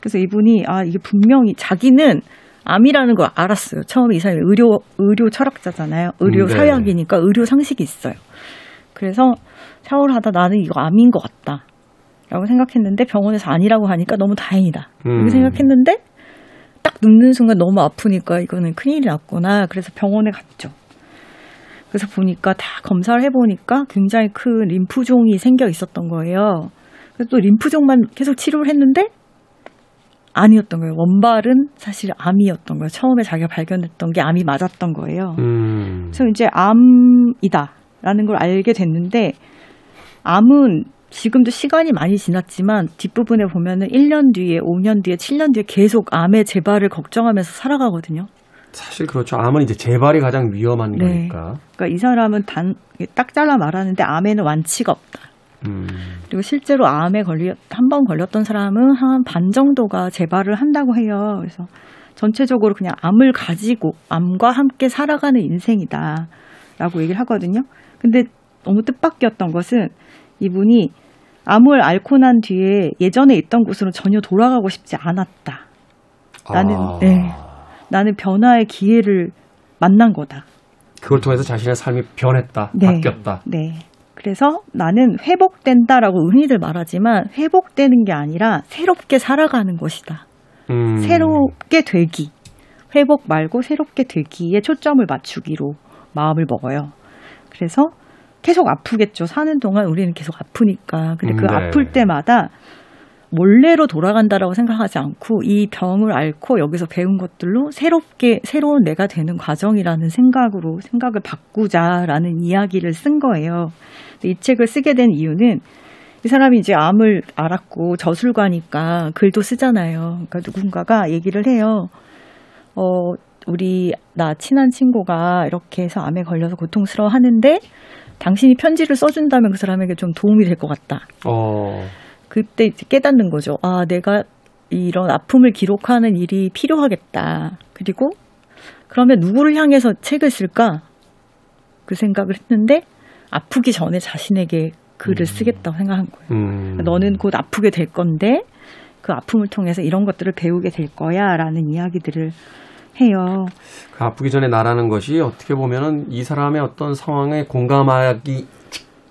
그래서 0.00 0.18
이분이 0.18 0.64
아 0.66 0.84
이게 0.84 0.98
분명히 0.98 1.54
자기는 1.54 2.20
암이라는 2.64 3.14
걸 3.14 3.28
알았어요. 3.34 3.82
처음에 3.82 4.16
이 4.16 4.18
사람이 4.18 4.40
의료 4.44 4.78
의료 4.98 5.30
철학자잖아요. 5.30 6.10
의료 6.20 6.44
음, 6.44 6.48
네. 6.48 6.54
사회학이니까 6.54 7.16
의료 7.18 7.44
상식이 7.44 7.82
있어요. 7.82 8.14
그래서 8.96 9.34
샤워를 9.82 10.14
하다 10.14 10.30
나는 10.30 10.58
이거 10.58 10.80
암인 10.80 11.10
것 11.10 11.22
같다. 11.22 11.64
라고 12.30 12.46
생각했는데 12.46 13.04
병원에서 13.04 13.50
아니라고 13.50 13.86
하니까 13.86 14.16
너무 14.16 14.34
다행이다. 14.34 14.88
음. 15.06 15.10
이렇게 15.10 15.30
생각했는데 15.30 15.98
딱 16.82 16.94
눕는 17.02 17.32
순간 17.32 17.58
너무 17.58 17.80
아프니까 17.80 18.40
이거는 18.40 18.74
큰일이 18.74 19.06
났구나. 19.06 19.66
그래서 19.66 19.92
병원에 19.94 20.30
갔죠. 20.30 20.70
그래서 21.88 22.06
보니까 22.08 22.52
다 22.54 22.80
검사를 22.82 23.22
해보니까 23.22 23.84
굉장히 23.88 24.28
큰 24.32 24.66
림프종이 24.66 25.38
생겨 25.38 25.68
있었던 25.68 26.08
거예요. 26.08 26.70
그래서 27.14 27.28
또 27.30 27.36
림프종만 27.38 28.08
계속 28.14 28.36
치료를 28.36 28.68
했는데 28.68 29.08
아니었던 30.32 30.80
거예요. 30.80 30.94
원발은 30.96 31.68
사실 31.76 32.10
암이었던 32.18 32.78
거예요. 32.78 32.88
처음에 32.88 33.22
자기가 33.22 33.48
발견했던 33.48 34.12
게 34.12 34.20
암이 34.20 34.44
맞았던 34.44 34.92
거예요. 34.94 35.36
음. 35.38 36.10
그래서 36.10 36.26
이제 36.28 36.46
암이다 36.52 37.72
라는 38.06 38.24
걸 38.24 38.36
알게 38.36 38.72
됐는데 38.72 39.32
암은 40.22 40.84
지금도 41.10 41.50
시간이 41.50 41.90
많이 41.92 42.16
지났지만 42.16 42.86
뒷부분에 42.96 43.46
보면은 43.46 43.88
1년 43.88 44.32
뒤에, 44.32 44.60
5년 44.60 45.02
뒤에, 45.02 45.16
7년 45.16 45.52
뒤에 45.54 45.64
계속 45.66 46.06
암의 46.14 46.44
재발을 46.44 46.88
걱정하면서 46.88 47.50
살아가거든요. 47.50 48.26
사실 48.72 49.06
그렇죠. 49.06 49.36
암은 49.38 49.62
이제 49.62 49.74
재발이 49.74 50.20
가장 50.20 50.50
위험한 50.52 50.92
네. 50.92 50.98
거니까. 51.04 51.54
그러니까 51.76 51.86
이 51.94 51.96
사람은 51.98 52.42
단 52.46 52.74
딱 53.14 53.34
잘라 53.34 53.56
말하는데 53.58 54.02
암에는 54.02 54.42
완치가 54.44 54.92
없다. 54.92 55.20
음. 55.66 55.86
그리고 56.28 56.42
실제로 56.42 56.86
암에 56.86 57.22
걸리 57.24 57.48
한 57.48 57.88
번 57.90 58.04
걸렸던 58.04 58.44
사람은 58.44 58.94
한 58.94 59.22
반 59.24 59.50
정도가 59.50 60.10
재발을 60.10 60.54
한다고 60.54 60.96
해요. 60.96 61.36
그래서 61.40 61.66
전체적으로 62.14 62.74
그냥 62.74 62.92
암을 63.02 63.32
가지고 63.32 63.92
암과 64.08 64.50
함께 64.50 64.88
살아가는 64.88 65.40
인생이다라고 65.40 67.02
얘기를 67.02 67.18
하거든요. 67.20 67.60
근데 67.98 68.24
너무 68.64 68.82
뜻밖이었던 68.82 69.52
것은 69.52 69.88
이분이 70.40 70.90
암을 71.44 71.80
앓고 71.80 72.18
난 72.18 72.40
뒤에 72.40 72.90
예전에 73.00 73.34
있던 73.36 73.62
곳으로 73.64 73.90
전혀 73.90 74.20
돌아가고 74.20 74.68
싶지 74.68 74.96
않았다. 74.96 75.60
나는 76.52 76.76
아. 76.76 76.98
네. 77.00 77.30
나는 77.90 78.14
변화의 78.16 78.64
기회를 78.66 79.30
만난 79.78 80.12
거다. 80.12 80.44
그걸 81.00 81.20
통해서 81.20 81.42
자신의 81.42 81.76
삶이 81.76 82.02
변했다, 82.16 82.72
네. 82.74 82.86
바뀌었다. 82.86 83.42
네. 83.44 83.74
그래서 84.14 84.62
나는 84.72 85.16
회복된다라고 85.20 86.30
흔히들 86.30 86.58
말하지만 86.58 87.26
회복되는 87.36 88.04
게 88.04 88.12
아니라 88.12 88.62
새롭게 88.64 89.18
살아가는 89.18 89.76
것이다. 89.76 90.26
음. 90.70 90.96
새롭게 90.96 91.82
되기. 91.82 92.30
회복 92.96 93.24
말고 93.28 93.62
새롭게 93.62 94.04
되기에 94.04 94.62
초점을 94.62 95.04
맞추기로 95.06 95.74
마음을 96.14 96.46
먹어요. 96.48 96.92
그래서 97.56 97.90
계속 98.42 98.68
아프겠죠. 98.68 99.26
사는 99.26 99.58
동안 99.58 99.86
우리는 99.86 100.12
계속 100.12 100.34
아프니까. 100.40 101.16
근데 101.18 101.34
그 101.34 101.44
음, 101.44 101.46
네. 101.48 101.54
아플 101.54 101.92
때마다 101.92 102.50
몰래로 103.30 103.86
돌아간다라고 103.86 104.54
생각하지 104.54 104.98
않고 104.98 105.42
이 105.42 105.66
병을 105.70 106.12
앓고 106.12 106.60
여기서 106.60 106.86
배운 106.86 107.18
것들로 107.18 107.70
새롭게 107.70 108.40
새로운 108.44 108.84
내가 108.84 109.06
되는 109.08 109.36
과정이라는 109.36 110.08
생각으로 110.08 110.78
생각을 110.80 111.20
바꾸자라는 111.24 112.40
이야기를 112.40 112.92
쓴 112.92 113.18
거예요. 113.18 113.72
이 114.24 114.36
책을 114.38 114.66
쓰게 114.66 114.94
된 114.94 115.10
이유는 115.10 115.60
이 116.24 116.28
사람이 116.28 116.58
이제 116.58 116.72
암을 116.74 117.22
앓았고 117.34 117.96
저술가니까 117.96 119.10
글도 119.14 119.42
쓰잖아요. 119.42 120.26
그러니까 120.28 120.38
누군가가 120.44 121.10
얘기를 121.10 121.46
해요. 121.46 121.88
어, 122.74 123.12
우리 123.46 123.92
나 124.14 124.34
친한 124.34 124.70
친구가 124.70 125.46
이렇게 125.46 125.82
해서 125.82 126.00
암에 126.00 126.22
걸려서 126.22 126.56
고통스러워 126.56 127.08
하는데 127.10 127.58
당신이 128.18 128.54
편지를 128.56 128.96
써준다면 128.96 129.52
그 129.52 129.58
사람에게 129.58 129.94
좀 129.94 130.12
도움이 130.12 130.44
될 130.44 130.56
것 130.56 130.68
같다. 130.68 131.06
어. 131.26 131.84
그때 132.28 132.64
이제 132.64 132.84
깨닫는 132.88 133.30
거죠. 133.30 133.56
아, 133.62 133.84
내가 133.86 134.24
이런 134.70 135.10
아픔을 135.10 135.52
기록하는 135.52 136.16
일이 136.16 136.50
필요하겠다. 136.52 137.58
그리고 137.72 138.10
그러면 138.88 139.20
누구를 139.20 139.54
향해서 139.54 139.92
책을 140.00 140.30
쓸까? 140.30 140.82
그 141.84 141.94
생각을 141.94 142.34
했는데 142.34 142.82
아프기 143.30 143.72
전에 143.72 143.98
자신에게 143.98 144.72
글을 144.96 145.26
쓰겠다고 145.26 145.76
생각한 145.76 146.06
거예요. 146.06 146.28
음. 146.32 146.76
너는 146.84 147.18
곧 147.18 147.34
아프게 147.34 147.70
될 147.70 147.86
건데 147.86 148.40
그 149.02 149.12
아픔을 149.12 149.46
통해서 149.48 149.82
이런 149.82 150.04
것들을 150.04 150.32
배우게 150.34 150.70
될 150.70 150.88
거야 150.88 151.36
라는 151.36 151.68
이야기들을 151.70 152.30
해요. 153.00 153.46
그 153.96 154.04
아프기 154.04 154.30
전에 154.30 154.48
나라는 154.48 154.88
것이 154.88 155.20
어떻게 155.20 155.54
보면은 155.54 156.06
이 156.10 156.22
사람의 156.24 156.60
어떤 156.62 156.94
상황에 156.94 157.44
공감하기 157.44 158.46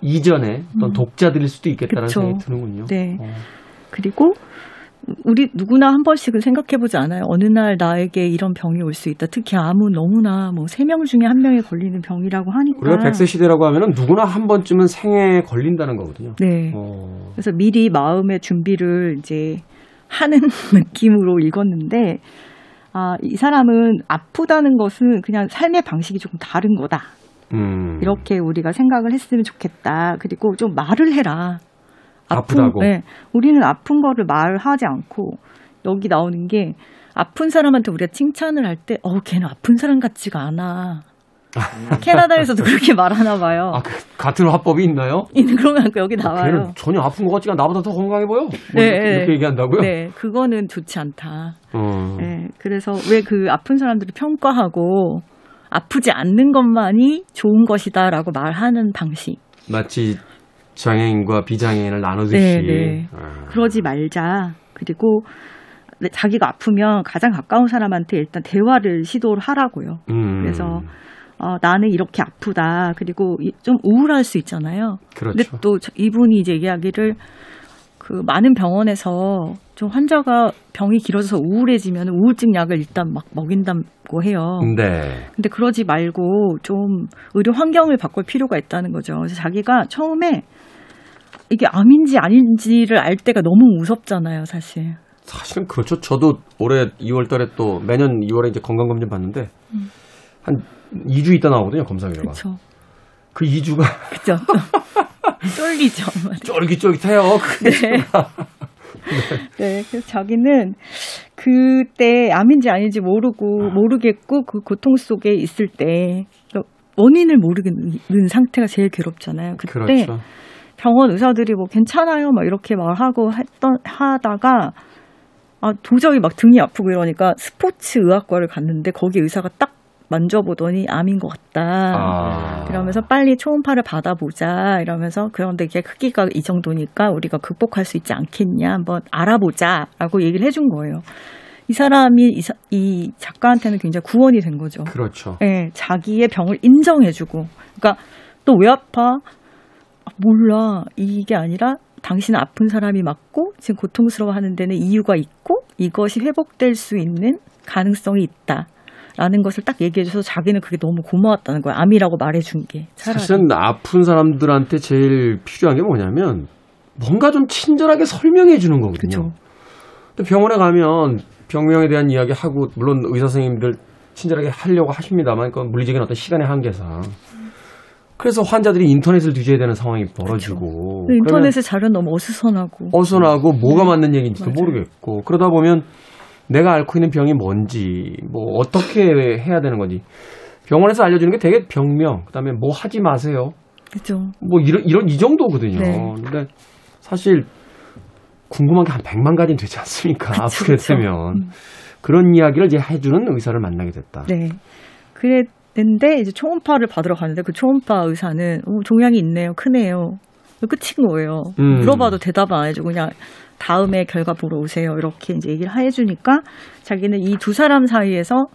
이전에 0.01 0.63
어떤 0.77 0.93
독자들일 0.93 1.47
수도 1.47 1.69
있겠다는 1.69 2.03
음. 2.03 2.07
그쵸. 2.07 2.21
생각이 2.21 2.45
드는군요. 2.45 2.85
네. 2.85 3.17
어. 3.19 3.27
그리고 3.91 4.33
우리 5.23 5.49
누구나 5.53 5.89
한 5.89 6.01
번씩은 6.03 6.39
생각해 6.39 6.77
보지 6.79 6.97
않아요. 6.97 7.23
어느 7.27 7.43
날 7.45 7.75
나에게 7.79 8.27
이런 8.27 8.53
병이 8.55 8.81
올 8.81 8.93
수 8.93 9.09
있다. 9.09 9.27
특히 9.27 9.55
암은 9.55 9.91
너무나 9.93 10.51
뭐 10.51 10.65
세 10.67 10.83
명 10.83 11.03
중에 11.05 11.25
한 11.27 11.37
명이 11.41 11.61
걸리는 11.61 12.01
병이라고 12.01 12.51
하니까. 12.51 12.79
우리가 12.81 12.97
100세 12.97 13.27
시대라고 13.27 13.65
하면은 13.67 13.91
누구나 13.95 14.23
한 14.25 14.47
번쯤은 14.47 14.87
생애에 14.87 15.41
걸린다는 15.41 15.95
거거든요. 15.97 16.33
네. 16.39 16.71
어. 16.75 17.29
그래서 17.33 17.51
미리 17.51 17.89
마음의 17.89 18.39
준비를 18.39 19.17
이제 19.19 19.57
하는 20.07 20.39
느낌으로 20.73 21.37
읽었는데 21.39 22.19
아, 22.97 23.17
이 23.21 23.35
사람은 23.35 23.97
아프다는 24.07 24.77
것은 24.77 25.19
그냥 25.21 25.49
삶의 25.49 25.81
방식이 25.81 26.17
조금 26.17 26.39
다른 26.39 26.75
거다. 26.75 27.01
음. 27.53 27.99
이렇게 28.01 28.39
우리가 28.39 28.71
생각을 28.71 29.11
했으면 29.11 29.43
좋겠다. 29.43 30.15
그리고 30.17 30.55
좀 30.55 30.73
말을 30.75 31.11
해라. 31.11 31.57
아픈- 32.29 32.61
아프다고? 32.61 32.79
네. 32.81 33.01
우리는 33.33 33.61
아픈 33.63 33.99
거를 34.01 34.23
말하지 34.25 34.85
않고 34.85 35.31
여기 35.83 36.07
나오는 36.07 36.47
게 36.47 36.73
아픈 37.13 37.49
사람한테 37.49 37.91
우리가 37.91 38.11
칭찬을 38.13 38.65
할 38.65 38.77
때, 38.77 38.97
어, 39.03 39.19
걔는 39.19 39.45
아픈 39.45 39.75
사람 39.75 39.99
같지가 39.99 40.39
않아. 40.39 41.01
캐나다에서도 42.01 42.63
그렇게 42.63 42.93
말하나 42.93 43.37
봐요. 43.37 43.71
아, 43.75 43.81
그, 43.81 43.91
같은 44.17 44.47
화법이 44.49 44.83
있나요? 44.83 45.25
있는 45.33 45.55
그런 45.55 45.75
거 45.75 45.99
여기 46.01 46.15
나와요. 46.15 46.43
걔는 46.45 46.71
전혀 46.75 47.01
아픈 47.01 47.25
것 47.25 47.33
같지가 47.33 47.55
나보다 47.55 47.81
더 47.81 47.91
건강해 47.91 48.25
보여. 48.25 48.41
뭐 48.41 48.49
네, 48.73 48.87
이렇게, 48.87 49.03
네. 49.03 49.15
이렇게 49.15 49.33
얘기한다고요? 49.33 49.81
네, 49.81 50.09
그거는 50.15 50.67
좋지 50.67 50.99
않다. 50.99 51.55
어. 51.73 52.17
네, 52.19 52.47
그래서 52.59 52.93
왜 53.11 53.21
그 53.25 53.47
아픈 53.49 53.77
사람들을 53.77 54.11
평가하고 54.15 55.19
아프지 55.69 56.11
않는 56.11 56.51
것만이 56.51 57.23
좋은 57.33 57.65
것이다라고 57.65 58.31
말하는 58.31 58.91
방식. 58.93 59.37
마치 59.71 60.15
장애인과 60.75 61.45
비장애인을 61.45 62.01
나누듯이. 62.01 62.37
네, 62.37 62.61
네. 62.61 63.07
아. 63.13 63.45
그러지 63.47 63.81
말자. 63.81 64.53
그리고 64.73 65.23
자기가 66.11 66.49
아프면 66.49 67.01
가장 67.03 67.31
가까운 67.31 67.67
사람한테 67.67 68.17
일단 68.17 68.43
대화를 68.43 69.05
시도를 69.05 69.41
하라고요. 69.41 69.99
음. 70.11 70.41
그래서 70.41 70.81
어, 71.37 71.57
나는 71.61 71.89
이렇게 71.91 72.21
아프다. 72.21 72.93
그리고 72.95 73.37
이- 73.41 73.51
좀 73.61 73.75
우울할 73.83 74.23
수 74.23 74.37
있잖아요. 74.37 74.97
그렇죠. 75.15 75.37
근데 75.37 75.57
또 75.61 75.79
저- 75.79 75.91
이분이 75.95 76.37
이제 76.39 76.53
이야기를 76.55 77.15
그 77.97 78.21
많은 78.25 78.53
병원에서 78.53 79.53
좀 79.73 79.89
환자가 79.89 80.51
병이 80.73 80.99
길어져서 80.99 81.37
우울해지면 81.43 82.09
우울증 82.09 82.53
약을 82.53 82.77
일단 82.77 83.11
막 83.11 83.25
먹인다고 83.33 84.23
해요. 84.23 84.59
네. 84.77 85.25
근데 85.35 85.49
그러지 85.49 85.83
말고 85.85 86.59
좀 86.61 87.07
의료 87.33 87.51
환경을 87.51 87.97
바꿀 87.97 88.23
필요가 88.23 88.57
있다는 88.57 88.91
거죠. 88.91 89.15
그래서 89.17 89.35
자기가 89.35 89.85
처음에 89.89 90.43
이게 91.49 91.65
암인지 91.67 92.17
아닌지를 92.19 92.97
알 92.99 93.15
때가 93.17 93.41
너무 93.41 93.65
무섭잖아요, 93.79 94.45
사실. 94.45 94.95
사실은 95.23 95.67
그렇죠. 95.67 95.99
저도 95.99 96.39
올해 96.59 96.91
2월 97.01 97.27
달에 97.27 97.47
또 97.55 97.79
매년 97.79 98.19
2월에 98.21 98.49
이제 98.49 98.59
건강검진 98.59 99.09
받는데 99.09 99.49
한 100.45 100.55
2주 101.07 101.33
있다 101.35 101.49
나오거든요, 101.49 101.83
검사 101.83 102.07
결과. 102.07 102.21
그렇죠. 102.31 102.57
그 103.33 103.45
2주가 103.45 103.83
그죠. 104.11 104.37
쫄리죠. 105.57 106.05
쫄깃쫄깃해요. 106.43 107.21
그 107.41 107.63
네. 107.69 107.71
네. 109.57 109.83
그래서 109.89 110.07
자기는 110.07 110.73
그때 111.35 112.31
암인지 112.31 112.69
아닌지 112.69 113.01
모르고 113.01 113.69
모르겠고 113.71 114.43
그 114.45 114.59
고통 114.61 114.95
속에 114.95 115.33
있을 115.33 115.67
때 115.67 116.25
원인을 116.97 117.37
모르는 117.37 118.27
상태가 118.29 118.67
제일 118.67 118.89
괴롭잖아요. 118.89 119.57
그때 119.57 119.71
그렇죠. 119.73 120.19
병원 120.77 121.11
의사들이 121.11 121.53
뭐 121.53 121.65
괜찮아요 121.65 122.31
막 122.31 122.45
이렇게 122.45 122.75
말하고 122.75 123.31
했던 123.33 123.77
하다가 123.83 124.71
아 125.61 125.73
도저히 125.83 126.19
막 126.19 126.35
등이 126.35 126.59
아프고 126.59 126.89
이러니까 126.89 127.33
스포츠 127.37 127.99
의학과를 127.99 128.47
갔는데 128.47 128.91
거기 128.91 129.19
의사가 129.19 129.49
딱 129.57 129.74
만져보더니 130.09 130.85
암인 130.89 131.19
것 131.19 131.29
같다. 131.29 131.61
아. 131.95 132.65
이러면서 132.69 133.01
빨리 133.01 133.37
초음파를 133.37 133.83
받아보자 133.83 134.79
이러면서 134.81 135.29
그런데 135.31 135.65
이게 135.65 135.81
크기가 135.81 136.27
이 136.33 136.41
정도니까 136.41 137.09
우리가 137.11 137.37
극복할 137.39 137.85
수 137.85 137.97
있지 137.97 138.13
않겠냐 138.13 138.71
한번 138.71 139.01
알아보자 139.11 139.87
라고 139.99 140.21
얘기를 140.21 140.45
해준 140.45 140.69
거예요. 140.69 140.99
이 141.67 141.73
사람이 141.73 142.29
이, 142.29 142.41
사- 142.41 142.53
이 142.69 143.11
작가한테는 143.17 143.79
굉장히 143.79 144.03
구원이 144.03 144.39
된 144.41 144.57
거죠. 144.57 144.83
그렇죠. 144.83 145.37
예, 145.41 145.71
자기의 145.73 146.27
병을 146.27 146.59
인정해주고, 146.61 147.47
그러니까 147.79 148.01
또 148.45 148.53
왜 148.59 148.69
아파? 148.69 149.01
아, 150.05 150.11
몰라 150.17 150.83
이게 150.95 151.35
아니라 151.35 151.73
당신은 152.03 152.39
아픈 152.39 152.67
사람이 152.67 153.01
맞고 153.01 153.53
지금 153.57 153.77
고통스러워하는 153.77 154.55
데는 154.55 154.75
이유가 154.75 155.15
있고 155.15 155.63
이것이 155.79 156.19
회복될 156.19 156.75
수 156.75 156.97
있는 156.97 157.39
가능성이 157.65 158.21
있다. 158.23 158.67
라는 159.17 159.41
것을 159.41 159.63
딱 159.63 159.79
얘기해 159.79 160.03
줘서 160.03 160.21
자기는 160.21 160.59
그게 160.61 160.77
너무 160.77 161.01
고마웠다는 161.01 161.61
거야. 161.61 161.75
암이라고 161.77 162.17
말해 162.17 162.39
준 162.39 162.65
게. 162.67 162.87
차라리. 162.95 163.19
사실은 163.19 163.47
아픈 163.51 164.03
사람들한테 164.03 164.77
제일 164.77 165.39
필요한 165.45 165.77
게 165.77 165.83
뭐냐면 165.83 166.47
뭔가 166.99 167.31
좀 167.31 167.47
친절하게 167.47 168.05
설명해 168.05 168.57
주는 168.57 168.79
거거든요. 168.81 169.31
근데 170.15 170.29
병원에 170.29 170.57
가면 170.57 171.19
병명에 171.47 171.87
대한 171.87 172.09
이야기 172.09 172.31
하고 172.31 172.67
물론 172.75 173.03
의사 173.05 173.27
선생님들 173.27 173.73
친절하게 174.13 174.49
하려고 174.49 174.91
하십니다만 174.91 175.51
그건 175.51 175.71
물리적인 175.71 176.01
어떤 176.01 176.15
시간의 176.15 176.47
한계상 176.47 177.01
그래서 178.17 178.41
환자들이 178.41 178.89
인터넷을 178.89 179.33
뒤져야 179.33 179.57
되는 179.57 179.73
상황이 179.73 180.05
벌어지고 180.05 181.07
인터넷의 181.11 181.61
자료는 181.61 181.91
너무 181.91 182.15
어수선하고. 182.15 182.89
어선하고 182.93 183.51
뭐가 183.53 183.83
맞는 183.83 184.15
얘기인지도 184.15 184.51
맞아요. 184.51 184.55
모르겠고 184.57 185.21
그러다 185.23 185.49
보면 185.49 185.83
내가 186.47 186.73
앓고 186.73 186.97
있는 186.99 187.09
병이 187.09 187.33
뭔지 187.33 188.15
뭐 188.31 188.57
어떻게 188.57 189.03
해야 189.03 189.61
되는 189.61 189.77
건지 189.77 190.01
병원에서 190.67 191.03
알려주는 191.03 191.31
게 191.31 191.37
되게 191.37 191.67
병명 191.67 192.25
그다음에 192.25 192.51
뭐 192.51 192.71
하지 192.71 193.01
마세요 193.01 193.51
그죠. 193.91 194.31
뭐 194.41 194.59
이런 194.59 194.83
이런 194.85 195.07
이 195.07 195.17
정도거든요. 195.17 195.79
네. 195.79 196.13
근데 196.23 196.47
사실 196.99 197.45
궁금한 198.49 198.83
게 198.83 198.91
한 198.91 199.01
100만 199.01 199.35
가지는 199.37 199.57
되지 199.57 199.79
않습니까? 199.79 200.31
그쵸, 200.31 200.43
아프게. 200.43 200.75
되면 200.75 201.35
음. 201.37 201.49
그런 202.01 202.35
이야기를 202.35 202.67
이제 202.67 202.77
해주는 202.77 203.25
의사를 203.31 203.59
만나게 203.59 203.91
됐다. 203.91 204.25
네. 204.27 204.49
그랬는데 205.13 206.19
이제 206.19 206.31
초음파를 206.31 206.87
받으러 206.87 207.15
가는데 207.15 207.41
그 207.41 207.51
초음파 207.51 208.03
의사는 208.05 208.61
어, 208.67 208.79
종양이 208.83 209.17
있네요, 209.19 209.53
크네요. 209.55 210.17
끝인 210.61 211.07
거예요. 211.07 211.43
음. 211.59 211.79
물어봐도 211.79 212.17
대답을 212.17 212.53
안 212.53 212.65
해주고 212.65 212.89
그냥 212.89 213.09
다음에 213.57 214.03
결과 214.05 214.33
보러 214.33 214.57
오세요. 214.57 214.95
이렇게 214.97 215.33
이제 215.33 215.49
얘기를 215.49 215.75
해주니까 215.75 216.41
자기는 216.83 217.19
이 217.19 217.37
두 217.37 217.53
사람 217.53 217.85
사이에서 217.85 218.45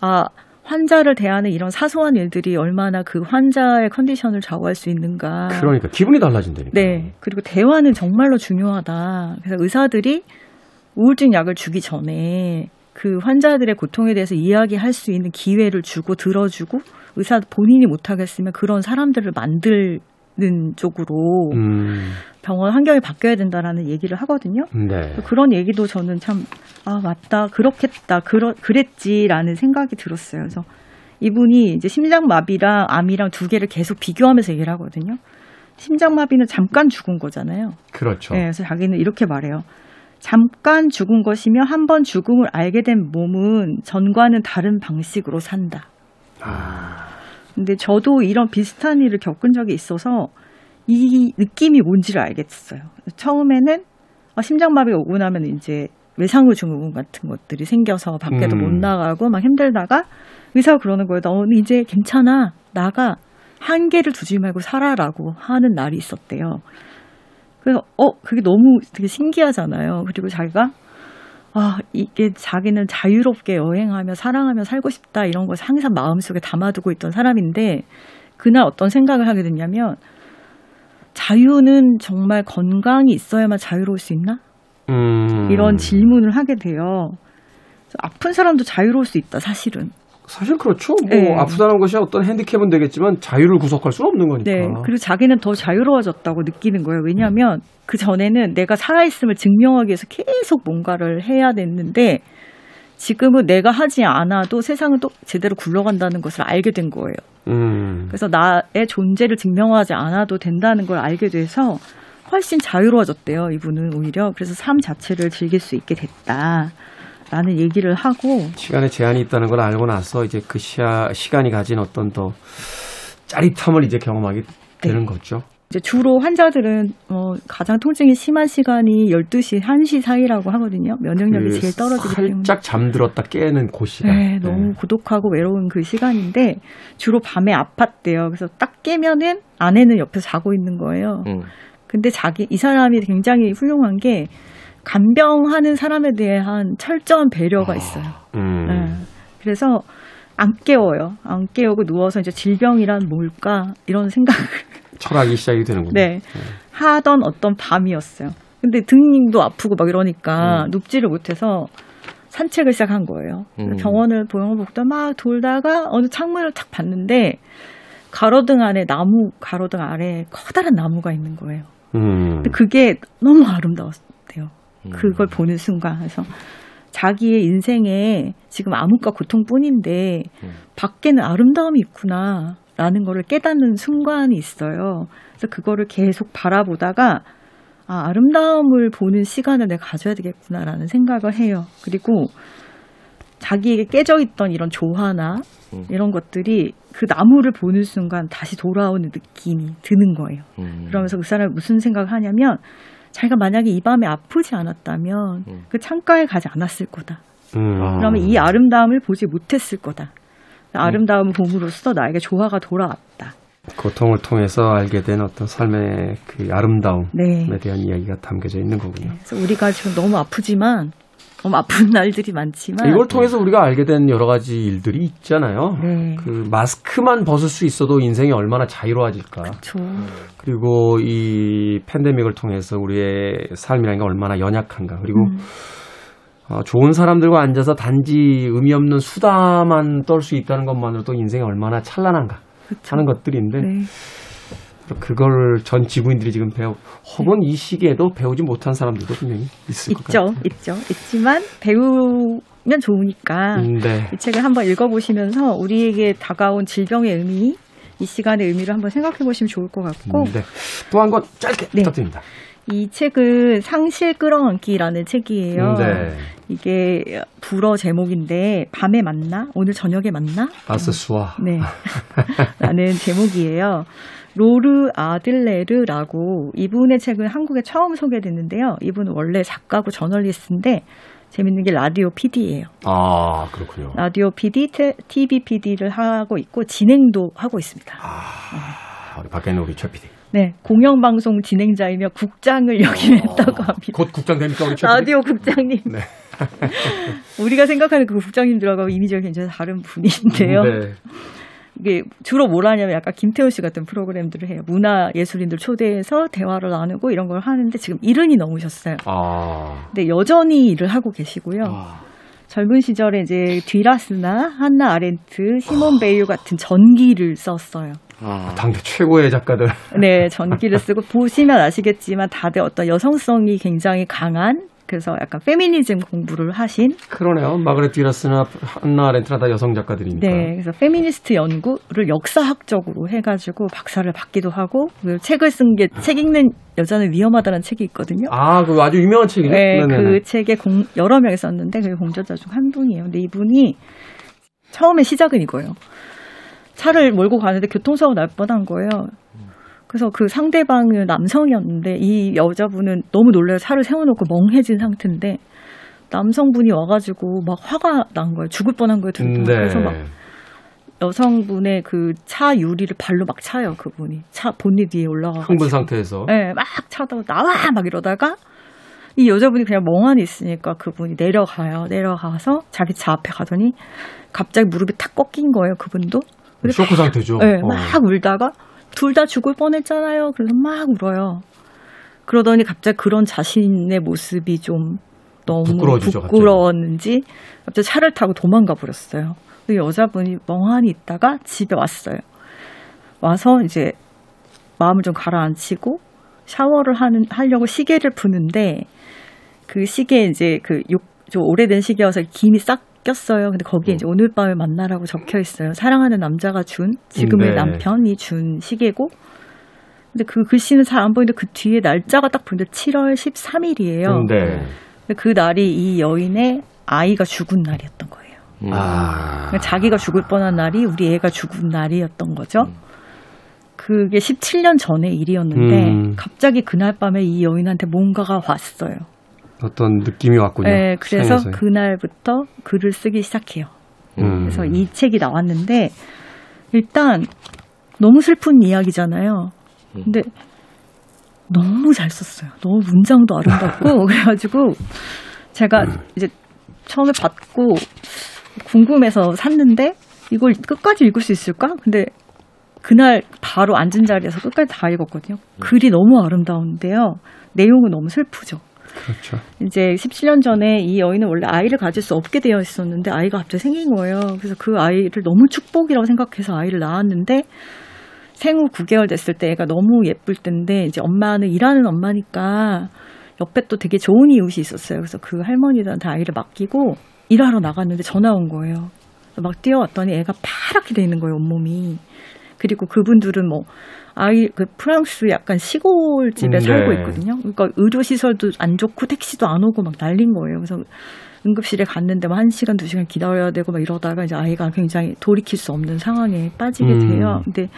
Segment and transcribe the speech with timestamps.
[0.00, 0.24] 아
[0.64, 5.48] 환자를 대하는 이런 사소한 일들이 얼마나 그 환자의 컨디션을 좌우할 수 있는가.
[5.60, 6.72] 그러니까 기분이 달라진다니까.
[6.74, 7.12] 네.
[7.20, 9.36] 그리고 대화는 정말로 중요하다.
[9.42, 10.24] 그래서 의사들이
[10.96, 16.80] 우울증 약을 주기 전에 그 환자들의 고통에 대해서 이야기할 수 있는 기회를 주고 들어주고
[17.14, 19.98] 의사 본인이 못하겠으면 그런 사람들을 만드
[20.38, 22.10] 는 쪽으로 음,
[22.42, 24.64] 병원 환경이 바뀌어야 된다라는 얘기를 하거든요.
[24.74, 25.14] 네.
[25.24, 26.42] 그런 얘기도 저는 참,
[26.84, 27.46] 아, 맞다.
[27.46, 28.20] 그렇겠다.
[28.20, 30.42] 그러, 그랬지라는 생각이 들었어요.
[30.42, 30.62] 그래서
[31.20, 35.16] 이분이 이제 심장마비랑 암이랑 두 개를 계속 비교하면서 얘기를 하거든요.
[35.78, 37.70] 심장마비는 잠깐 죽은 거잖아요.
[37.92, 38.34] 그렇죠.
[38.34, 39.62] 네, 그래서 자기는 이렇게 말해요.
[40.18, 45.86] 잠깐 죽은 것이며 한 번 죽음을 알게 된 몸은 전과는 다른 방식으로 산다.
[46.42, 47.06] 아,
[47.56, 50.28] 근데 저도 이런 비슷한 일을 겪은 적이 있어서
[50.86, 52.82] 이 느낌이 뭔지를 알겠어요.
[53.16, 53.82] 처음에는
[54.36, 55.88] 어, 심장마비가 오고 나면 이제
[56.18, 58.62] 외상후 증후군 같은 것들이 생겨서 밖에도 음.
[58.62, 60.04] 못 나가고 막 힘들다가
[60.54, 61.20] 의사가 그러는 거예요.
[61.24, 62.52] 너는 이제 괜찮아.
[62.72, 63.16] 나가.
[63.58, 66.60] 한계를 두지 말고 살아라고 하는 날이 있었대요.
[67.60, 70.04] 그래서 어 그게 너무 되게 신기하잖아요.
[70.06, 70.70] 그리고 자기가
[71.58, 77.82] 아 이게 자기는 자유롭게 여행하며 사랑하며 살고 싶다 이런 걸 항상 마음속에 담아두고 있던 사람인데
[78.36, 79.96] 그날 어떤 생각을 하게 됐냐면
[81.14, 84.38] 자유는 정말 건강이 있어야만 자유로울 수 있나?
[84.90, 85.50] 음.
[85.50, 87.12] 이런 질문을 하게 돼요.
[87.98, 89.90] 아픈 사람도 자유로울 수 있다, 사실은.
[90.26, 90.94] 사실 그렇죠.
[91.02, 91.34] 뭐 네.
[91.34, 94.50] 아프다는 것이 어떤 핸디캡은 되겠지만 자유를 구속할 수는 없는 거니까.
[94.50, 94.68] 네.
[94.84, 97.02] 그리고 자기는 더 자유로워졌다고 느끼는 거예요.
[97.04, 102.20] 왜냐하면 그 전에는 내가 살아있음을 증명하기 위해서 계속 뭔가를 해야 됐는데
[102.96, 107.14] 지금은 내가 하지 않아도 세상은 또 제대로 굴러간다는 것을 알게 된 거예요.
[107.48, 108.06] 음.
[108.08, 111.78] 그래서 나의 존재를 증명하지 않아도 된다는 걸 알게 돼서
[112.32, 114.32] 훨씬 자유로워졌대요, 이분은 오히려.
[114.34, 116.70] 그래서 삶 자체를 즐길 수 있게 됐다.
[117.30, 122.10] 라는 얘기를 하고, 시간에 제한이 있다는 걸 알고 나서 이제 그 시야, 시간이 가진 어떤
[122.10, 122.30] 더
[123.26, 124.42] 짜릿함을 이제 경험하게
[124.80, 125.06] 되는 네.
[125.06, 125.42] 거죠.
[125.68, 130.96] 이제 주로 환자들은 어, 가장 통증이 심한 시간이 12시, 1시 사이라고 하거든요.
[131.00, 132.34] 면역력이 그 제일 떨어지기 때문에.
[132.34, 134.16] 살짝 잠들었다 깨는 그 시간.
[134.16, 136.60] 네, 너무 고독하고 외로운 그 시간인데
[136.98, 138.28] 주로 밤에 아팠대요.
[138.28, 141.24] 그래서 딱 깨면은 아내는 옆에서 자고 있는 거예요.
[141.26, 141.40] 음.
[141.88, 144.26] 근데 자기 이 사람이 굉장히 훌륭한 게
[144.86, 148.04] 간병하는 사람에 대한 철저한 배려가 있어요.
[148.36, 148.66] 음.
[148.68, 148.94] 네.
[149.40, 149.82] 그래서
[150.36, 151.16] 안 깨워요.
[151.24, 154.40] 안 깨우고 누워서 이제 질병이란 뭘까 이런 생각을
[154.98, 155.92] 철학이 시작이 되는군요.
[155.92, 156.20] 네.
[156.70, 158.30] 하던 어떤 밤이었어요.
[158.60, 160.70] 근데 등도 아프고 막 이러니까 음.
[160.70, 161.66] 눕지를 못해서
[162.28, 163.46] 산책을 시작한 거예요.
[163.58, 163.76] 음.
[163.76, 167.38] 병원을 먹다 막 돌다가 어느 창문을 탁 봤는데
[168.12, 171.64] 가로등 안에 나무 가로등 아래 커다란 나무가 있는 거예요.
[171.96, 172.36] 음.
[172.36, 174.15] 근데 그게 너무 아름다웠대요.
[174.86, 174.90] 음.
[174.90, 176.22] 그걸 보는 순간 그래서
[176.90, 180.50] 자기의 인생에 지금 암흑과 고통뿐인데 음.
[180.76, 185.06] 밖에는 아름다움이 있구나 라는 거를 깨닫는 순간이 있어요.
[185.30, 187.22] 그래서 그거를 계속 바라보다가
[187.86, 191.66] 아, 아름다움을 보는 시간을 내가 가져야 되겠구나라는 생각을 해요.
[191.84, 192.26] 그리고
[193.38, 195.36] 자기에게 깨져 있던 이런 조화나
[195.72, 195.84] 음.
[195.90, 200.42] 이런 것들이 그 나무를 보는 순간 다시 돌아오는 느낌이 드는 거예요.
[200.58, 200.86] 음.
[200.88, 202.58] 그러면서 그 사람이 무슨 생각을 하냐면
[203.16, 205.64] 자기가 만약에 이 밤에 아프지 않았다면 음.
[205.70, 207.20] 그 창가에 가지 않았을 거다.
[207.56, 207.82] 음.
[207.82, 207.96] 아.
[207.96, 210.10] 그러면 이 아름다움을 보지 못했을 거다.
[210.74, 213.32] 아름다움을 봄으로써 나에게 조화가 돌아왔다.
[213.78, 217.58] 고통을 통해서 알게 된 어떤 삶의 그 아름다움에 네.
[217.58, 219.08] 대한 이야기가 담겨져 있는 거군요.
[219.14, 220.92] 그래서 우리가 지금 너무 아프지만
[221.46, 225.78] 너무 아픈 날들이 많지만 이걸 통해서 우리가 알게 된 여러 가지 일들이 있잖아요.
[225.82, 226.16] 네.
[226.18, 229.44] 그 마스크만 벗을 수 있어도 인생이 얼마나 자유로워질까.
[229.60, 229.78] 저
[230.36, 234.98] 그리고 이 팬데믹을 통해서 우리의 삶이라는 게 얼마나 연약한가.
[235.00, 235.38] 그리고 음.
[236.48, 242.38] 어, 좋은 사람들과 앉아서 단지 의미 없는 수다만 떨 수 있다는 것만으로도 인생이 얼마나 찬란한가
[242.90, 243.68] 하는 것들인데 네.
[244.94, 246.74] 그걸 전 지구인들이 지금 배우
[247.18, 250.40] 혹은 이 시기에도 배우지 못한 사람들도 분명히 있을 것 있죠, 같아요.
[250.44, 254.08] 있죠, 있지만 배우면 좋으니까 음, 네.
[254.12, 257.56] 이 책을 한번 읽어보시면서 우리에게 다가온 질병의 의미,
[257.98, 260.42] 이 시간의 의미를 한번 생각해 보시면 좋을 것 같고 음, 네.
[260.90, 261.82] 또한 권 짧게 네.
[261.82, 262.20] 부탁드립니다.
[262.70, 265.74] 이 책은 상실 끌어안기라는 책이에요.
[265.74, 266.16] 네.
[266.48, 269.48] 이게 불어 제목인데 밤에 만나?
[269.54, 270.48] 오늘 저녁에 만나?
[270.66, 271.36] 바스 수아.
[271.42, 271.60] 네.
[272.58, 273.84] 라는 제목이에요.
[274.36, 278.76] 로르 아들레르라고 이분의 책은 한국에 처음 소개됐는데요.
[278.82, 280.82] 이분은 원래 작가고 저널리스트인데
[281.30, 282.66] 재밌는 게 라디오 PD예요.
[282.84, 283.92] 아, 그렇군요.
[283.96, 284.68] 라디오 PD,
[285.08, 287.94] TV PD를 하고 있고 진행도 하고 있습니다.
[288.00, 290.06] 아, 우리 박근혜 최 PD.
[290.32, 293.92] 네, 공영방송 진행자이며 국장을 역임했다고 어, 합니다.
[293.94, 294.92] 곧 국장 됩니까, 우리 최 PD?
[294.92, 295.80] 라디오 국장님.
[295.86, 295.98] 네.
[297.42, 300.62] 우리가 생각하는 그 국장님들하고 이미지가 굉장히 다른 분인데요.
[300.62, 300.92] 네.
[301.80, 304.60] 이게 주로 뭘 하냐면 약간 김태우 씨 같은 프로그램들을 해요.
[304.66, 308.96] 문화 예술인들 초대해서 대화를 나누고 이런 걸 하는데 지금 이른이 넘으셨어요.
[309.04, 309.88] 아.
[309.94, 311.64] 근데 여전히 일을 하고 계시고요.
[311.66, 312.00] 아.
[312.46, 317.92] 젊은 시절에 이제 뒤라스나 한나 아렌트, 시몬 베이유 같은 전기를 썼어요.
[318.20, 319.66] 아, 당대 최고의 작가들.
[320.00, 326.90] 네, 전기를 쓰고 보시면 아시겠지만 다들 어떤 여성성이 굉장히 강한 그래서 약간 페미니즘 공부를 하신
[327.10, 327.58] 그러네요.
[327.58, 330.26] 마그렛 뒤라스나 한나 아렌트나 다 여성 작가들이니까.
[330.26, 336.50] 네, 그래서 페미니스트 연구를 역사학적으로 해가지고 박사를 받기도 하고 그 책을 쓴 게 책 읽는
[336.78, 338.28] 여자는 위험하다는 책이 있거든요.
[338.30, 339.52] 아, 그 아주 유명한 책이죠.
[339.52, 340.02] 네, 네네네.
[340.02, 343.04] 그 책에 공, 여러 명이 썼는데 그 공저자 중 한 분이에요.
[343.04, 343.76] 근데 이분이
[344.70, 345.70] 처음에 시작은 이거예요.
[346.74, 348.88] 차를 몰고 가는데 교통사고 날 뻔한 거예요.
[349.86, 355.38] 그래서 그 상대방은 남성이었는데 이 여자분은 너무 놀라서 차를 세워놓고 멍해진 상태인데
[356.10, 358.48] 남성분이 와가지고 막 화가 난 거예요.
[358.48, 359.12] 죽을 뻔한 거예요.
[359.12, 359.40] 둘 다.
[359.44, 359.56] 네.
[359.56, 359.94] 그래서 막
[361.02, 363.74] 여성분의 그 차 유리를 발로 막 차요.
[363.76, 365.40] 그분이 차 본닛 위에 올라가.
[365.40, 366.24] 흥분 상태에서.
[366.26, 368.36] 네, 막 차다가 나와 막 이러다가
[369.16, 371.86] 이 여자분이 그냥 멍하니 있으니까 그분이 내려가요.
[371.88, 373.72] 내려가서 자기 차 앞에 가더니
[374.32, 375.74] 갑자기 무릎이 탁 꺾인 거예요.
[375.78, 376.20] 그분도.
[376.70, 377.38] 쇼크 상태죠.
[377.38, 377.66] 네, 어.
[377.66, 378.50] 막 울다가
[378.96, 380.32] 둘 다 죽을 뻔했잖아요.
[380.34, 381.42] 그래서 막 울어요.
[382.24, 384.98] 그러더니 갑자기 그런 자신의 모습이 좀
[385.46, 386.22] 너무 부끄러워지죠.
[386.22, 387.22] 부끄러웠는지
[387.64, 389.36] 갑자기 차를 타고 도망가 버렸어요.
[389.66, 392.18] 그 여자분이 멍하니 있다가 집에 왔어요.
[393.20, 393.92] 와서 이제
[394.78, 396.00] 마음을 좀 가라앉히고
[396.46, 398.82] 샤워를 하는 하려고 시계를 푸는데
[399.66, 403.50] 그 시계에 이제 그 육, 좀 오래된 시계여서 김이 싹 꼈어요.
[403.50, 403.96] 근데 거기에 음.
[403.96, 405.72] 이제 오늘 밤에 만나라고 적혀 있어요.
[405.72, 407.54] 사랑하는 남자가 준 지금의 네.
[407.54, 409.08] 남편이 준 시계고.
[410.12, 414.26] 근데 그 글씨는 잘 안 보이는데 그 뒤에 날짜가 딱 보이는데 7월 13일이에요.
[414.28, 414.62] 네.
[415.16, 418.36] 그 날이 이 여인의 아이가 죽은 날이었던 거예요.
[418.64, 418.70] 음.
[418.72, 419.46] 아.
[419.48, 422.62] 그러니까 자기가 죽을 뻔한 날이 우리 애가 죽은 날이었던 거죠.
[422.62, 422.74] 음.
[423.76, 426.14] 그게 17년 전의 일이었는데 음.
[426.16, 428.96] 갑자기 그날 밤에 이 여인한테 뭔가가 왔어요.
[429.62, 430.68] 어떤 느낌이 왔군요.
[430.68, 431.52] 네, 그래서 생에서의.
[431.54, 433.66] 그날부터 글을 쓰기 시작해요.
[434.18, 434.40] 음.
[434.40, 435.90] 그래서 이 책이 나왔는데
[436.72, 437.24] 일단
[437.98, 439.50] 너무 슬픈 이야기잖아요.
[439.92, 440.22] 근데
[441.48, 442.50] 너무 잘 썼어요.
[442.60, 444.72] 너무 문장도 아름답고 그래가지고
[445.52, 445.84] 제가
[446.16, 446.28] 이제
[446.84, 447.74] 처음에 받고
[448.64, 449.94] 궁금해서 샀는데
[450.30, 451.74] 이걸 끝까지 읽을 수 있을까?
[451.82, 452.06] 근데
[452.82, 455.38] 그날 바로 앉은 자리에서 끝까지 다 읽었거든요.
[455.60, 457.16] 글이 너무 아름다운데요.
[457.52, 458.60] 내용은 너무 슬프죠.
[458.96, 459.38] 그렇죠.
[459.62, 463.94] 이제 17년 전에 이 여인은 원래 아이를 가질 수 없게 되어 있었는데 아이가 갑자기 생긴
[463.94, 464.20] 거예요.
[464.38, 467.42] 그래서 그 아이를 너무 축복이라고 생각해서 아이를 낳았는데
[468.32, 472.88] 생후 9개월 됐을 때 애가 너무 예쁠 때인데 이제 엄마는 일하는 엄마니까
[473.40, 474.98] 옆에 또 되게 좋은 이웃이 있었어요.
[474.98, 476.96] 그래서 그 할머니들한테 아이를 맡기고
[477.28, 478.90] 일하러 나갔는데 전화 온 거예요.
[479.42, 481.98] 막 뛰어왔더니 애가 파랗게 돼 있는 거예요, 온몸이.
[482.58, 483.64] 그리고 그분들은 뭐
[484.18, 486.98] 아이 그 프랑스 약간 시골 집에 음, 살고 네.
[487.00, 487.36] 있거든요.
[487.36, 490.56] 그러니까 의료 시설도 안 좋고 택시도 안 오고 막 난린 거예요.
[490.56, 490.82] 그래서
[491.46, 495.70] 응급실에 갔는데 뭐한 시간 두 시간 기다려야 되고 막 이러다가 이제 아이가 굉장히 돌이킬 수
[495.72, 497.08] 없는 상황에 빠지게 음.
[497.08, 497.42] 돼요.
[497.44, 497.68] 근데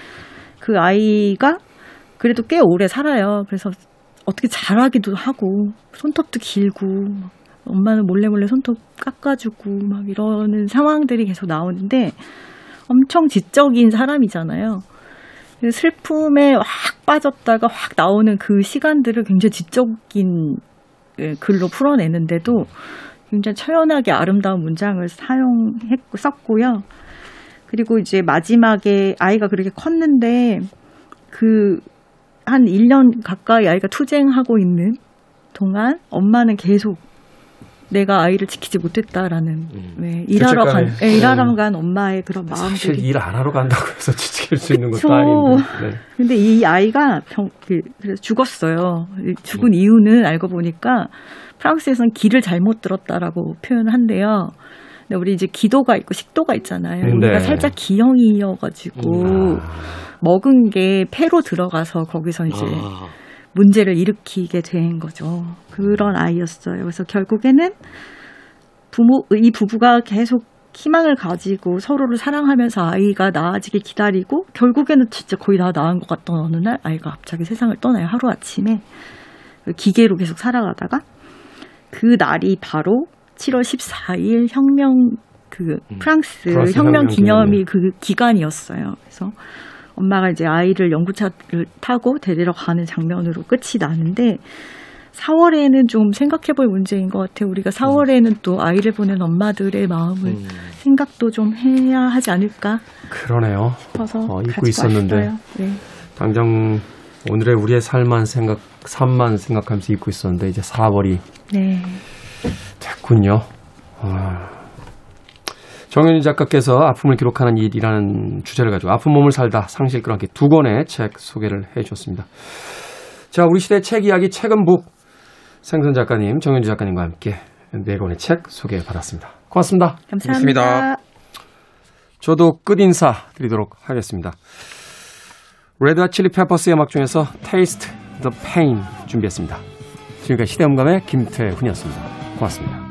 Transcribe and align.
그 0.61 0.79
아이가 0.79 1.59
그래도 2.19 2.45
꽤 2.45 2.61
오래 2.63 2.87
살아요. 2.87 3.43
그래서 3.49 3.71
어떻게 4.25 4.47
자라기도 4.47 5.17
하고 5.17 5.73
손톱도 5.93 6.39
길고 6.41 6.87
막 7.21 7.31
엄마는 7.65 8.07
몰래 8.07 8.29
몰래 8.29 8.47
손톱 8.47 8.79
깎아주고 9.01 9.71
막 9.89 10.09
이러는 10.09 10.69
상황들이 10.69 11.25
계속 11.25 11.47
나오는데 11.47 12.13
엄청 12.89 13.27
지적인 13.27 13.91
사람이잖아요. 13.91 14.79
그래서 15.61 15.81
슬픔에 15.81 16.55
확 16.55 16.65
빠졌다가 17.07 17.69
확 17.69 17.93
나오는 17.97 18.37
그 18.39 18.61
시간들을 18.61 19.25
굉장히 19.25 19.51
지적인 19.51 20.57
예, 21.21 21.35
글로 21.41 21.67
풀어내는데도 21.69 22.65
굉장히 23.31 23.55
처연하게 23.55 24.13
아름다운 24.13 24.63
문장을 24.63 25.07
사용했고 25.09 26.17
썼고요. 26.17 26.83
그리고 27.67 27.99
이제 27.99 28.23
마지막에 28.23 29.15
아이가 29.19 29.49
그렇게 29.49 29.71
컸는데 29.71 30.61
그 31.31 31.81
한 32.49 32.65
1년 32.65 33.23
가까이 33.23 33.69
아이가 33.69 33.89
투쟁하고 33.89 34.59
있는 34.59 34.95
동안 35.53 35.99
엄마는 36.09 36.57
계속 36.57 36.97
내가 37.91 38.23
아이를 38.23 38.47
지키지 38.47 38.79
못했다라는 38.79 39.53
음. 39.75 39.95
네, 39.99 40.25
일하러 40.29 40.65
간. 40.65 40.89
예, 41.03 41.17
일하러 41.17 41.45
음. 41.45 41.57
간 41.57 41.75
엄마의 41.75 42.23
그런 42.23 42.47
사실 42.47 42.91
마음들이 42.91 43.09
일안 43.09 43.35
하러 43.35 43.51
간다고 43.51 43.87
해서 43.89 44.13
지킬 44.13 44.59
수 44.59 44.75
있는 44.75 44.91
것도. 44.91 45.13
아닌데. 45.13 45.63
네. 45.83 45.91
근데 46.17 46.35
이 46.37 46.65
아이가 46.65 47.21
병, 47.31 47.49
그, 47.67 47.81
죽었어요. 48.21 49.07
이 49.27 49.35
죽은 49.43 49.73
이유는 49.73 50.27
알고 50.27 50.49
보니까 50.49 51.09
프랑스에서는 51.59 52.11
기를 52.13 52.41
잘못 52.41 52.81
들었다라고 52.81 53.55
표현을 53.63 53.93
한대요. 53.93 54.51
근데 55.07 55.19
우리 55.19 55.33
이제 55.33 55.47
기도가 55.51 55.97
있고 55.97 56.13
식도가 56.13 56.55
있잖아요. 56.57 57.05
네. 57.05 57.13
우리가 57.13 57.39
살짝 57.39 57.73
기형이어가지고 57.75 59.59
아. 59.61 59.61
먹은 60.21 60.71
게 60.71 61.07
폐로 61.11 61.41
들어가서 61.41 62.03
거기서 62.03 62.47
이제 62.47 62.67
아, 62.67 63.07
문제를 63.59 63.97
일으키게 63.97 64.61
된 64.61 64.99
거죠. 64.99 65.45
그런 65.71 66.17
아이였어요. 66.17 66.79
그래서 66.79 67.03
결국에는 67.03 67.71
부모, 68.91 69.25
이 69.37 69.51
부부가 69.51 70.01
계속 70.01 70.45
희망을 70.75 71.17
가지고 71.17 71.81
서로를 71.81 72.17
사랑하면서 72.17 72.81
아이가 72.83 73.31
나아지길 73.31 73.81
기다리고 73.81 74.45
결국에는 74.53 75.07
진짜 75.11 75.37
거의 75.37 75.59
다 75.59 75.73
나은 75.75 75.99
것 75.99 76.07
같던 76.07 76.39
어느 76.39 76.57
날 76.57 76.79
아이가 76.85 77.11
갑자기 77.11 77.45
세상을 77.45 77.75
떠나요. 77.81 78.07
하루 78.07 78.31
아침에. 78.31 78.81
기계로 79.77 80.17
계속 80.17 80.39
살아가다가 80.39 81.01
그 81.91 82.17
날이 82.19 82.57
바로 82.61 83.07
7월 83.37 83.61
14일 83.61 84.47
혁명 84.51 85.11
그 85.51 85.79
프랑스, 85.99 86.51
프랑스 86.51 86.79
혁명 86.79 87.03
혁명 87.03 87.07
기념일 87.09 87.65
그 87.65 87.91
기간이었어요. 88.01 88.95
그래서 89.01 89.33
엄마가 89.99 90.31
이제 90.31 90.47
아이를 90.47 90.93
연구차를 90.93 91.67
타고 91.81 92.19
데리러 92.19 92.53
가는 92.53 92.85
장면으로 92.85 93.43
끝이 93.43 93.79
나는데 93.79 94.39
4월에는 95.13 95.89
좀 95.89 96.13
생각해 96.13 96.53
볼 96.57 96.69
문제인 96.69 97.09
것 97.09 97.19
같아요. 97.19 97.51
우리가 97.51 97.71
4월에는 97.71 98.37
또 98.43 98.63
아이를 98.63 98.93
보낸 98.93 99.21
엄마들의 99.21 99.87
마음을 99.89 100.31
음. 100.31 100.49
생각도 100.73 101.31
좀 101.31 101.55
해야 101.55 102.01
하지 102.03 102.31
않을까 102.31 102.79
그러네요. 103.11 103.75
싶어서 103.79 104.21
어, 104.21 104.41
잊고 104.43 104.69
있었는데. 104.69 105.33
네. 105.59 105.71
당장 106.17 106.79
오늘의 107.31 107.57
우리의 107.57 107.81
삶만 107.81 108.25
생각, 108.27 108.59
삶만 108.81 109.37
생각하면서 109.37 109.93
잊고 109.93 110.11
있었는데 110.11 110.49
이제 110.49 110.61
4월이 110.61 111.19
네. 111.53 111.83
됐군요. 112.79 113.41
아. 114.01 114.58
정현희 115.89 116.21
작가께서 116.23 116.79
아픔을 116.79 117.17
기록하는 117.17 117.57
일이라는 117.57 118.43
주제를 118.45 118.71
가지고 118.71 118.93
아픈 118.93 119.13
몸을 119.13 119.31
살다 119.31 119.63
상실 119.63 120.03
끌어안기 120.03 120.29
두 120.29 120.49
권의 120.49 120.85
책 120.87 121.19
소개를 121.19 121.65
해 121.77 121.83
주셨습니다. 121.83 122.25
자, 123.31 123.47
우리 123.49 123.61
시대 123.61 123.81
책 123.81 124.05
이야기 124.05 124.31
책은 124.31 124.65
북 124.65 124.85
생선 125.63 125.93
작가님, 125.93 126.41
정현주 126.41 126.69
작가님과 126.69 127.03
함께 127.03 127.37
네 127.73 127.97
권의 127.97 128.17
책 128.17 128.49
소개해 128.49 128.85
받았습니다. 128.85 129.31
고맙습니다. 129.49 129.97
감사합니다. 130.11 130.63
고맙습니다. 130.63 130.97
저도 132.21 132.59
끝 132.65 132.81
인사 132.81 133.13
드리도록 133.35 133.77
하겠습니다. 133.81 134.33
레드와 135.81 136.09
칠리 136.09 136.31
페퍼스의 136.31 136.75
음악 136.75 136.89
중에서 136.89 137.25
Taste 137.45 137.91
the 138.23 138.37
Pain 138.45 138.83
준비했습니다. 139.07 139.57
지금까지 140.23 140.53
시대음감의 140.53 141.03
김태훈이었습니다. 141.07 142.03
고맙습니다. 142.37 142.88